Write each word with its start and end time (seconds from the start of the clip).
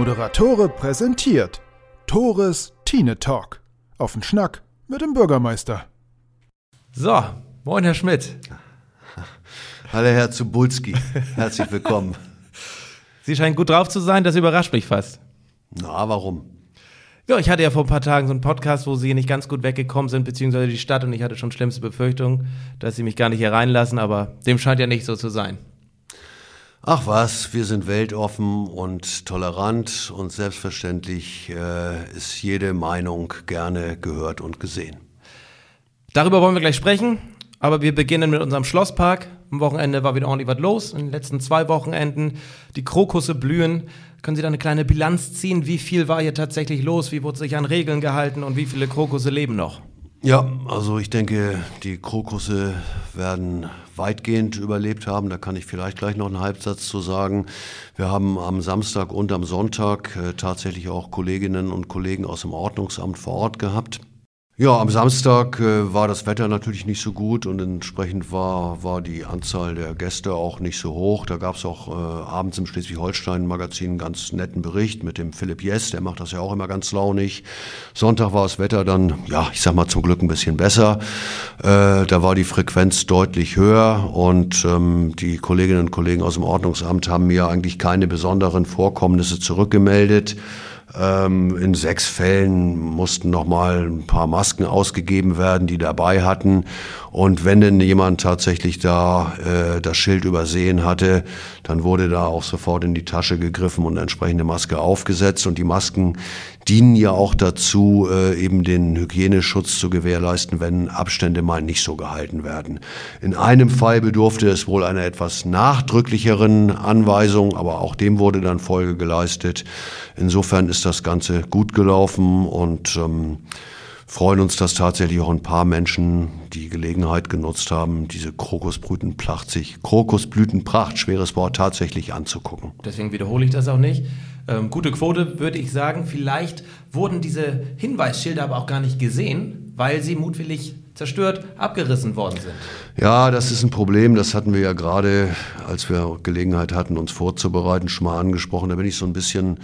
Moderatore 0.00 0.70
präsentiert 0.70 1.60
Tores 2.06 2.72
Tine 2.86 3.18
Talk. 3.18 3.60
Auf 3.98 4.14
den 4.14 4.22
Schnack 4.22 4.62
mit 4.88 5.02
dem 5.02 5.12
Bürgermeister. 5.12 5.84
So, 6.90 7.22
moin 7.64 7.84
Herr 7.84 7.92
Schmidt. 7.92 8.34
Hallo 9.92 10.08
Herr 10.08 10.30
Zubulski, 10.30 10.94
herzlich 11.34 11.70
willkommen. 11.70 12.16
Sie 13.24 13.36
scheinen 13.36 13.54
gut 13.54 13.68
drauf 13.68 13.90
zu 13.90 14.00
sein, 14.00 14.24
das 14.24 14.36
überrascht 14.36 14.72
mich 14.72 14.86
fast. 14.86 15.20
Na, 15.68 16.08
warum? 16.08 16.46
Ja, 17.28 17.36
ich 17.36 17.50
hatte 17.50 17.62
ja 17.62 17.68
vor 17.68 17.84
ein 17.84 17.88
paar 17.88 18.00
Tagen 18.00 18.26
so 18.26 18.32
einen 18.32 18.40
Podcast, 18.40 18.86
wo 18.86 18.94
Sie 18.94 19.12
nicht 19.12 19.28
ganz 19.28 19.48
gut 19.48 19.62
weggekommen 19.62 20.08
sind, 20.08 20.24
beziehungsweise 20.24 20.68
die 20.68 20.78
Stadt, 20.78 21.04
und 21.04 21.12
ich 21.12 21.22
hatte 21.22 21.36
schon 21.36 21.52
schlimmste 21.52 21.82
Befürchtungen, 21.82 22.48
dass 22.78 22.96
Sie 22.96 23.02
mich 23.02 23.16
gar 23.16 23.28
nicht 23.28 23.40
hier 23.40 23.52
reinlassen, 23.52 23.98
aber 23.98 24.38
dem 24.46 24.58
scheint 24.58 24.80
ja 24.80 24.86
nicht 24.86 25.04
so 25.04 25.14
zu 25.14 25.28
sein. 25.28 25.58
Ach 26.82 27.06
was, 27.06 27.52
wir 27.52 27.66
sind 27.66 27.86
weltoffen 27.86 28.66
und 28.66 29.26
tolerant 29.26 30.10
und 30.16 30.32
selbstverständlich 30.32 31.50
äh, 31.50 32.10
ist 32.16 32.42
jede 32.42 32.72
Meinung 32.72 33.34
gerne 33.46 33.98
gehört 33.98 34.40
und 34.40 34.60
gesehen. 34.60 34.96
Darüber 36.14 36.40
wollen 36.40 36.54
wir 36.54 36.62
gleich 36.62 36.76
sprechen, 36.76 37.18
aber 37.58 37.82
wir 37.82 37.94
beginnen 37.94 38.30
mit 38.30 38.40
unserem 38.40 38.64
Schlosspark. 38.64 39.28
Am 39.50 39.60
Wochenende 39.60 40.02
war 40.04 40.14
wieder 40.14 40.26
ordentlich 40.26 40.48
was 40.48 40.58
los. 40.58 40.92
In 40.92 41.00
den 41.00 41.12
letzten 41.12 41.38
zwei 41.40 41.68
Wochenenden 41.68 42.38
die 42.76 42.84
Krokusse 42.84 43.34
blühen. 43.34 43.88
Können 44.22 44.36
Sie 44.36 44.42
da 44.42 44.48
eine 44.48 44.56
kleine 44.56 44.86
Bilanz 44.86 45.34
ziehen? 45.34 45.66
Wie 45.66 45.78
viel 45.78 46.08
war 46.08 46.22
hier 46.22 46.32
tatsächlich 46.32 46.82
los? 46.82 47.12
Wie 47.12 47.22
wurde 47.22 47.38
sich 47.38 47.58
an 47.58 47.66
Regeln 47.66 48.00
gehalten 48.00 48.42
und 48.42 48.56
wie 48.56 48.64
viele 48.64 48.88
Krokusse 48.88 49.28
leben 49.28 49.54
noch? 49.54 49.82
Ja, 50.22 50.46
also 50.68 50.98
ich 50.98 51.08
denke, 51.08 51.58
die 51.82 51.96
Krokusse 51.96 52.74
werden 53.14 53.70
weitgehend 53.96 54.56
überlebt 54.56 55.06
haben. 55.06 55.30
Da 55.30 55.38
kann 55.38 55.56
ich 55.56 55.64
vielleicht 55.64 55.96
gleich 55.96 56.16
noch 56.16 56.26
einen 56.26 56.40
Halbsatz 56.40 56.86
zu 56.88 57.00
sagen. 57.00 57.46
Wir 57.96 58.10
haben 58.10 58.38
am 58.38 58.60
Samstag 58.60 59.14
und 59.14 59.32
am 59.32 59.44
Sonntag 59.44 60.14
äh, 60.16 60.34
tatsächlich 60.34 60.90
auch 60.90 61.10
Kolleginnen 61.10 61.72
und 61.72 61.88
Kollegen 61.88 62.26
aus 62.26 62.42
dem 62.42 62.52
Ordnungsamt 62.52 63.18
vor 63.18 63.32
Ort 63.34 63.58
gehabt. 63.58 64.00
Ja, 64.62 64.78
am 64.78 64.90
Samstag 64.90 65.58
äh, 65.58 65.94
war 65.94 66.06
das 66.06 66.26
Wetter 66.26 66.46
natürlich 66.46 66.84
nicht 66.84 67.00
so 67.00 67.14
gut 67.14 67.46
und 67.46 67.62
entsprechend 67.62 68.30
war, 68.30 68.82
war 68.82 69.00
die 69.00 69.24
Anzahl 69.24 69.74
der 69.74 69.94
Gäste 69.94 70.34
auch 70.34 70.60
nicht 70.60 70.78
so 70.78 70.92
hoch. 70.92 71.24
Da 71.24 71.38
gab 71.38 71.56
es 71.56 71.64
auch 71.64 71.88
äh, 71.88 71.92
abends 71.92 72.58
im 72.58 72.66
Schleswig-Holstein-Magazin 72.66 73.92
einen 73.92 73.98
ganz 73.98 74.34
netten 74.34 74.60
Bericht 74.60 75.02
mit 75.02 75.16
dem 75.16 75.32
Philipp 75.32 75.62
Jess, 75.62 75.92
der 75.92 76.02
macht 76.02 76.20
das 76.20 76.32
ja 76.32 76.40
auch 76.40 76.52
immer 76.52 76.68
ganz 76.68 76.92
launig. 76.92 77.42
Sonntag 77.94 78.34
war 78.34 78.42
das 78.42 78.58
Wetter 78.58 78.84
dann, 78.84 79.14
ja, 79.28 79.48
ich 79.50 79.62
sag 79.62 79.74
mal 79.74 79.88
zum 79.88 80.02
Glück 80.02 80.20
ein 80.20 80.28
bisschen 80.28 80.58
besser. 80.58 80.98
Äh, 81.60 82.04
da 82.04 82.22
war 82.22 82.34
die 82.34 82.44
Frequenz 82.44 83.06
deutlich 83.06 83.56
höher 83.56 84.10
und 84.12 84.66
ähm, 84.66 85.16
die 85.16 85.38
Kolleginnen 85.38 85.80
und 85.80 85.90
Kollegen 85.90 86.20
aus 86.20 86.34
dem 86.34 86.44
Ordnungsamt 86.44 87.08
haben 87.08 87.28
mir 87.28 87.48
eigentlich 87.48 87.78
keine 87.78 88.06
besonderen 88.06 88.66
Vorkommnisse 88.66 89.40
zurückgemeldet. 89.40 90.36
Ähm, 90.98 91.56
in 91.56 91.74
sechs 91.74 92.06
Fällen 92.06 92.78
mussten 92.78 93.30
nochmal 93.30 93.86
ein 93.86 94.06
paar 94.06 94.26
Masken 94.26 94.64
ausgegeben 94.64 95.38
werden, 95.38 95.66
die 95.66 95.78
dabei 95.78 96.22
hatten. 96.22 96.64
Und 97.12 97.44
wenn 97.44 97.60
denn 97.60 97.80
jemand 97.80 98.20
tatsächlich 98.20 98.78
da 98.78 99.32
äh, 99.38 99.80
das 99.80 99.96
Schild 99.96 100.24
übersehen 100.24 100.84
hatte, 100.84 101.24
dann 101.62 101.84
wurde 101.84 102.08
da 102.08 102.26
auch 102.26 102.42
sofort 102.42 102.84
in 102.84 102.94
die 102.94 103.04
Tasche 103.04 103.38
gegriffen 103.38 103.84
und 103.84 103.96
entsprechende 103.96 104.44
Maske 104.44 104.78
aufgesetzt. 104.78 105.46
Und 105.46 105.58
die 105.58 105.64
Masken 105.64 106.16
dienen 106.70 106.94
ja 106.94 107.10
auch 107.10 107.34
dazu, 107.34 108.06
äh, 108.08 108.40
eben 108.40 108.62
den 108.62 108.96
Hygieneschutz 108.96 109.80
zu 109.80 109.90
gewährleisten, 109.90 110.60
wenn 110.60 110.88
Abstände 110.88 111.42
mal 111.42 111.62
nicht 111.62 111.82
so 111.82 111.96
gehalten 111.96 112.44
werden. 112.44 112.78
In 113.20 113.34
einem 113.34 113.68
Fall 113.68 114.00
bedurfte 114.00 114.48
es 114.48 114.68
wohl 114.68 114.84
einer 114.84 115.02
etwas 115.02 115.44
nachdrücklicheren 115.44 116.70
Anweisung, 116.70 117.56
aber 117.56 117.80
auch 117.80 117.96
dem 117.96 118.20
wurde 118.20 118.40
dann 118.40 118.60
Folge 118.60 118.96
geleistet. 118.96 119.64
Insofern 120.16 120.68
ist 120.68 120.84
das 120.86 121.02
Ganze 121.02 121.42
gut 121.42 121.74
gelaufen 121.74 122.46
und 122.46 122.96
ähm, 122.96 123.38
freuen 124.06 124.38
uns, 124.38 124.54
dass 124.54 124.74
tatsächlich 124.74 125.18
auch 125.18 125.30
ein 125.30 125.42
paar 125.42 125.64
Menschen 125.64 126.28
die 126.52 126.68
Gelegenheit 126.68 127.28
genutzt 127.28 127.72
haben, 127.72 128.06
diese 128.06 128.32
Krokusblütenpracht 128.32 129.50
sich, 129.50 129.82
Krokusblütenpracht, 129.82 130.98
schweres 130.98 131.34
Wort, 131.34 131.56
tatsächlich 131.56 132.14
anzugucken. 132.14 132.70
Deswegen 132.84 133.10
wiederhole 133.10 133.44
ich 133.44 133.50
das 133.50 133.66
auch 133.66 133.78
nicht. 133.78 134.04
Ähm, 134.50 134.68
gute 134.68 134.90
Quote 134.90 135.38
würde 135.38 135.58
ich 135.58 135.70
sagen. 135.70 136.04
Vielleicht 136.04 136.64
wurden 136.90 137.20
diese 137.20 137.62
Hinweisschilder 137.76 138.42
aber 138.42 138.58
auch 138.58 138.66
gar 138.66 138.80
nicht 138.80 138.98
gesehen, 138.98 139.72
weil 139.76 140.02
sie 140.02 140.16
mutwillig 140.16 140.74
zerstört, 140.94 141.44
abgerissen 141.56 142.16
worden 142.16 142.40
sind. 142.40 142.52
Ja, 143.00 143.30
das 143.30 143.52
ist 143.52 143.62
ein 143.62 143.70
Problem. 143.70 144.16
Das 144.16 144.34
hatten 144.34 144.52
wir 144.52 144.60
ja 144.60 144.72
gerade, 144.72 145.34
als 145.66 145.88
wir 145.88 146.18
Gelegenheit 146.22 146.74
hatten, 146.74 146.98
uns 146.98 147.12
vorzubereiten, 147.12 147.88
schon 147.88 148.06
mal 148.06 148.18
angesprochen. 148.18 148.70
Da 148.70 148.74
bin 148.74 148.86
ich 148.86 148.96
so 148.96 149.06
ein 149.06 149.12
bisschen 149.12 149.60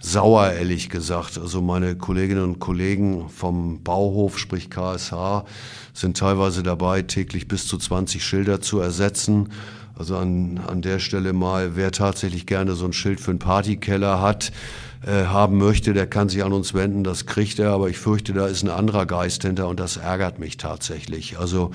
sauer, 0.00 0.50
ehrlich 0.50 0.90
gesagt. 0.90 1.38
Also 1.38 1.62
meine 1.62 1.96
Kolleginnen 1.96 2.42
und 2.42 2.58
Kollegen 2.58 3.28
vom 3.30 3.82
Bauhof, 3.82 4.38
sprich 4.38 4.68
KSH, 4.68 5.44
sind 5.94 6.18
teilweise 6.18 6.62
dabei, 6.62 7.02
täglich 7.02 7.46
bis 7.46 7.68
zu 7.68 7.78
20 7.78 8.22
Schilder 8.22 8.60
zu 8.60 8.80
ersetzen. 8.80 9.50
Also 9.96 10.16
an, 10.16 10.60
an 10.66 10.82
der 10.82 10.98
Stelle 10.98 11.32
mal, 11.32 11.76
wer 11.76 11.92
tatsächlich 11.92 12.46
gerne 12.46 12.74
so 12.74 12.84
ein 12.84 12.92
Schild 12.92 13.20
für 13.20 13.30
einen 13.30 13.38
Partykeller 13.38 14.20
hat, 14.20 14.50
äh, 15.06 15.26
haben 15.26 15.58
möchte, 15.58 15.92
der 15.92 16.06
kann 16.06 16.28
sich 16.28 16.42
an 16.42 16.52
uns 16.52 16.72
wenden, 16.72 17.04
das 17.04 17.26
kriegt 17.26 17.58
er, 17.58 17.70
aber 17.70 17.90
ich 17.90 17.98
fürchte, 17.98 18.32
da 18.32 18.46
ist 18.46 18.62
ein 18.62 18.70
anderer 18.70 19.04
Geist 19.06 19.42
hinter 19.42 19.68
und 19.68 19.78
das 19.78 19.98
ärgert 19.98 20.38
mich 20.38 20.56
tatsächlich. 20.56 21.38
Also 21.38 21.72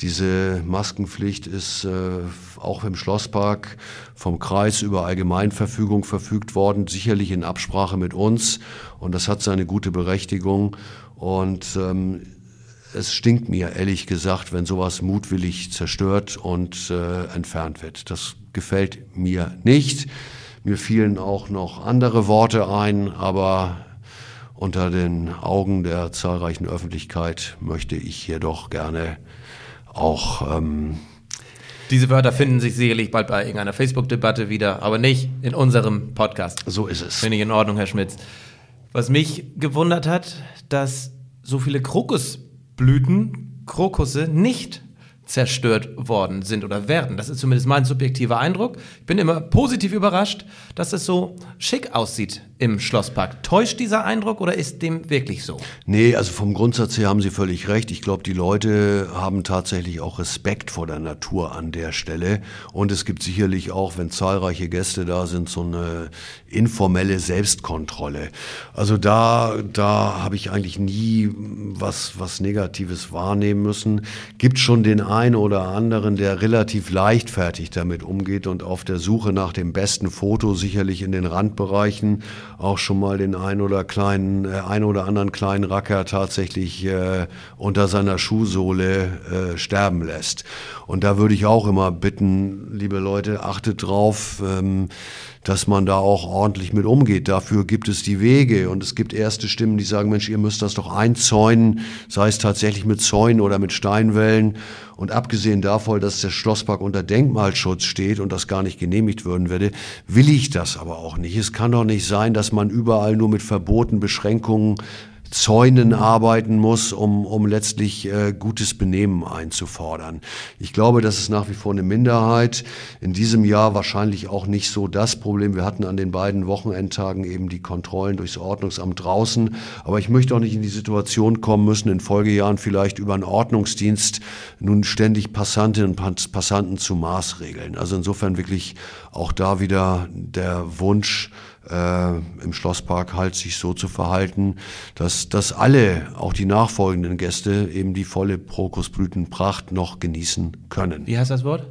diese 0.00 0.62
Maskenpflicht 0.64 1.46
ist 1.46 1.84
äh, 1.84 2.20
auch 2.58 2.84
im 2.84 2.94
Schlosspark 2.94 3.78
vom 4.14 4.38
Kreis 4.38 4.82
über 4.82 5.06
Allgemeinverfügung 5.06 6.04
verfügt 6.04 6.54
worden, 6.54 6.86
sicherlich 6.86 7.30
in 7.30 7.44
Absprache 7.44 7.96
mit 7.96 8.12
uns. 8.12 8.60
Und 9.00 9.14
das 9.14 9.26
hat 9.26 9.42
seine 9.42 9.64
gute 9.64 9.90
Berechtigung. 9.90 10.76
Und 11.16 11.66
ähm, 11.76 12.22
es 12.96 13.12
stinkt 13.12 13.48
mir 13.48 13.76
ehrlich 13.76 14.06
gesagt, 14.06 14.52
wenn 14.52 14.66
sowas 14.66 15.02
mutwillig 15.02 15.72
zerstört 15.72 16.36
und 16.36 16.90
äh, 16.90 17.24
entfernt 17.26 17.82
wird. 17.82 18.10
Das 18.10 18.36
gefällt 18.52 19.16
mir 19.16 19.56
nicht. 19.62 20.08
Mir 20.64 20.78
fielen 20.78 21.18
auch 21.18 21.48
noch 21.48 21.84
andere 21.84 22.26
Worte 22.26 22.68
ein, 22.68 23.12
aber 23.12 23.84
unter 24.54 24.90
den 24.90 25.28
Augen 25.28 25.84
der 25.84 26.10
zahlreichen 26.12 26.66
Öffentlichkeit 26.66 27.56
möchte 27.60 27.94
ich 27.94 28.16
hier 28.16 28.40
doch 28.40 28.70
gerne 28.70 29.18
auch. 29.92 30.56
Ähm, 30.56 30.96
Diese 31.90 32.08
Wörter 32.08 32.32
finden 32.32 32.60
sich 32.60 32.74
sicherlich 32.74 33.10
bald 33.10 33.28
bei 33.28 33.42
irgendeiner 33.42 33.74
Facebook-Debatte 33.74 34.48
wieder, 34.48 34.82
aber 34.82 34.98
nicht 34.98 35.28
in 35.42 35.54
unserem 35.54 36.14
Podcast. 36.14 36.64
So 36.66 36.86
ist 36.86 37.02
es. 37.02 37.16
Finde 37.16 37.36
ich 37.36 37.42
in 37.42 37.50
Ordnung, 37.50 37.76
Herr 37.76 37.86
Schmitz. 37.86 38.16
Was 38.92 39.10
mich 39.10 39.44
gewundert 39.56 40.06
hat, 40.06 40.42
dass 40.70 41.12
so 41.42 41.58
viele 41.58 41.80
Krokusblüten, 42.76 43.62
Krokusse 43.64 44.28
nicht 44.28 44.82
zerstört 45.24 45.88
worden 45.96 46.42
sind 46.42 46.62
oder 46.62 46.88
werden. 46.88 47.16
Das 47.16 47.28
ist 47.28 47.40
zumindest 47.40 47.66
mein 47.66 47.84
subjektiver 47.84 48.38
Eindruck. 48.38 48.76
Ich 49.00 49.06
bin 49.06 49.18
immer 49.18 49.40
positiv 49.40 49.92
überrascht, 49.92 50.44
dass 50.74 50.92
es 50.92 51.04
so 51.04 51.36
schick 51.58 51.94
aussieht 51.94 52.42
im 52.58 52.80
Schlosspark. 52.80 53.42
Täuscht 53.42 53.80
dieser 53.80 54.04
Eindruck 54.04 54.40
oder 54.40 54.54
ist 54.54 54.80
dem 54.80 55.10
wirklich 55.10 55.44
so? 55.44 55.58
Nee, 55.84 56.16
also 56.16 56.32
vom 56.32 56.54
Grundsatz 56.54 56.96
her 56.96 57.08
haben 57.08 57.20
Sie 57.20 57.28
völlig 57.28 57.68
recht. 57.68 57.90
Ich 57.90 58.00
glaube, 58.00 58.22
die 58.22 58.32
Leute 58.32 59.08
haben 59.12 59.44
tatsächlich 59.44 60.00
auch 60.00 60.18
Respekt 60.18 60.70
vor 60.70 60.86
der 60.86 60.98
Natur 60.98 61.54
an 61.54 61.70
der 61.70 61.92
Stelle. 61.92 62.40
Und 62.72 62.90
es 62.92 63.04
gibt 63.04 63.22
sicherlich 63.22 63.72
auch, 63.72 63.98
wenn 63.98 64.10
zahlreiche 64.10 64.70
Gäste 64.70 65.04
da 65.04 65.26
sind, 65.26 65.50
so 65.50 65.62
eine 65.62 66.08
informelle 66.48 67.18
Selbstkontrolle. 67.18 68.30
Also 68.72 68.96
da, 68.96 69.56
da 69.72 70.22
habe 70.22 70.36
ich 70.36 70.50
eigentlich 70.50 70.78
nie 70.78 71.28
was, 71.36 72.18
was 72.18 72.40
Negatives 72.40 73.12
wahrnehmen 73.12 73.62
müssen. 73.62 74.06
Gibt 74.38 74.58
schon 74.58 74.82
den 74.82 75.02
einen 75.02 75.34
oder 75.34 75.68
anderen, 75.68 76.16
der 76.16 76.40
relativ 76.40 76.90
leichtfertig 76.90 77.68
damit 77.68 78.02
umgeht 78.02 78.46
und 78.46 78.62
auf 78.62 78.82
der 78.84 78.96
Suche 78.98 79.34
nach 79.34 79.52
dem 79.52 79.74
besten 79.74 80.10
Foto 80.10 80.54
sicherlich 80.54 81.02
in 81.02 81.12
den 81.12 81.26
Randbereichen 81.26 82.22
auch 82.58 82.78
schon 82.78 83.00
mal 83.00 83.18
den 83.18 83.34
ein 83.34 83.60
oder 83.60 83.84
kleinen, 83.84 84.44
äh, 84.44 84.62
ein 84.66 84.84
oder 84.84 85.04
anderen 85.04 85.32
kleinen 85.32 85.64
Racker 85.64 86.04
tatsächlich 86.04 86.84
äh, 86.84 87.26
unter 87.56 87.88
seiner 87.88 88.18
Schuhsohle 88.18 89.52
äh, 89.54 89.58
sterben 89.58 90.02
lässt. 90.02 90.44
Und 90.86 91.04
da 91.04 91.18
würde 91.18 91.34
ich 91.34 91.46
auch 91.46 91.66
immer 91.66 91.92
bitten, 91.92 92.70
liebe 92.72 92.98
Leute, 92.98 93.42
achtet 93.42 93.82
drauf. 93.82 94.42
Ähm, 94.44 94.88
dass 95.46 95.68
man 95.68 95.86
da 95.86 95.96
auch 95.96 96.26
ordentlich 96.26 96.72
mit 96.72 96.86
umgeht. 96.86 97.28
Dafür 97.28 97.64
gibt 97.64 97.86
es 97.86 98.02
die 98.02 98.20
Wege 98.20 98.68
und 98.68 98.82
es 98.82 98.96
gibt 98.96 99.14
erste 99.14 99.46
Stimmen, 99.46 99.78
die 99.78 99.84
sagen, 99.84 100.10
Mensch, 100.10 100.28
ihr 100.28 100.38
müsst 100.38 100.60
das 100.60 100.74
doch 100.74 100.92
einzäunen, 100.92 101.82
sei 102.08 102.26
es 102.26 102.38
tatsächlich 102.38 102.84
mit 102.84 103.00
Zäunen 103.00 103.40
oder 103.40 103.60
mit 103.60 103.72
Steinwellen. 103.72 104.56
Und 104.96 105.12
abgesehen 105.12 105.62
davon, 105.62 106.00
dass 106.00 106.20
der 106.20 106.30
Schlosspark 106.30 106.80
unter 106.80 107.04
Denkmalschutz 107.04 107.84
steht 107.84 108.18
und 108.18 108.32
das 108.32 108.48
gar 108.48 108.64
nicht 108.64 108.80
genehmigt 108.80 109.24
würden 109.24 109.48
würde, 109.48 109.70
will 110.08 110.28
ich 110.28 110.50
das 110.50 110.76
aber 110.78 110.98
auch 110.98 111.16
nicht. 111.16 111.36
Es 111.36 111.52
kann 111.52 111.70
doch 111.70 111.84
nicht 111.84 112.06
sein, 112.06 112.34
dass 112.34 112.50
man 112.50 112.68
überall 112.68 113.14
nur 113.14 113.28
mit 113.28 113.42
Verboten, 113.42 114.00
Beschränkungen 114.00 114.74
Zäunen 115.30 115.92
arbeiten 115.92 116.58
muss, 116.58 116.92
um, 116.92 117.26
um 117.26 117.46
letztlich 117.46 118.06
äh, 118.06 118.32
gutes 118.32 118.76
Benehmen 118.76 119.24
einzufordern. 119.24 120.20
Ich 120.58 120.72
glaube, 120.72 121.00
das 121.00 121.18
ist 121.18 121.28
nach 121.28 121.48
wie 121.48 121.54
vor 121.54 121.72
eine 121.72 121.82
Minderheit. 121.82 122.64
In 123.00 123.12
diesem 123.12 123.44
Jahr 123.44 123.74
wahrscheinlich 123.74 124.28
auch 124.28 124.46
nicht 124.46 124.70
so 124.70 124.88
das 124.88 125.16
Problem. 125.16 125.54
Wir 125.54 125.64
hatten 125.64 125.84
an 125.84 125.96
den 125.96 126.10
beiden 126.10 126.46
Wochenendtagen 126.46 127.24
eben 127.24 127.48
die 127.48 127.60
Kontrollen 127.60 128.16
durchs 128.16 128.38
Ordnungsamt 128.38 129.02
draußen. 129.02 129.54
Aber 129.84 129.98
ich 129.98 130.08
möchte 130.08 130.34
auch 130.34 130.40
nicht 130.40 130.54
in 130.54 130.62
die 130.62 130.68
Situation 130.68 131.40
kommen 131.40 131.64
müssen, 131.64 131.88
in 131.88 132.00
Folgejahren 132.00 132.58
vielleicht 132.58 132.98
über 132.98 133.14
einen 133.14 133.24
Ordnungsdienst 133.24 134.20
nun 134.60 134.84
ständig 134.84 135.32
Passantinnen 135.32 135.90
und 135.90 136.32
Passanten 136.32 136.78
zu 136.78 136.94
Maßregeln. 136.94 137.76
Also 137.76 137.96
insofern 137.96 138.36
wirklich 138.36 138.74
auch 139.12 139.32
da 139.32 139.60
wieder 139.60 140.08
der 140.12 140.78
Wunsch, 140.78 141.30
äh, 141.70 142.16
im 142.42 142.52
Schlosspark 142.52 143.14
halt 143.14 143.34
sich 143.34 143.56
so 143.56 143.74
zu 143.74 143.88
verhalten, 143.88 144.56
dass, 144.94 145.28
dass 145.28 145.52
alle, 145.52 146.08
auch 146.16 146.32
die 146.32 146.44
nachfolgenden 146.44 147.16
Gäste, 147.16 147.68
eben 147.72 147.94
die 147.94 148.04
volle 148.04 148.38
Krokusblütenpracht 148.38 149.72
noch 149.72 150.00
genießen 150.00 150.56
können. 150.68 151.06
Wie 151.06 151.18
heißt 151.18 151.30
das 151.30 151.44
Wort? 151.44 151.66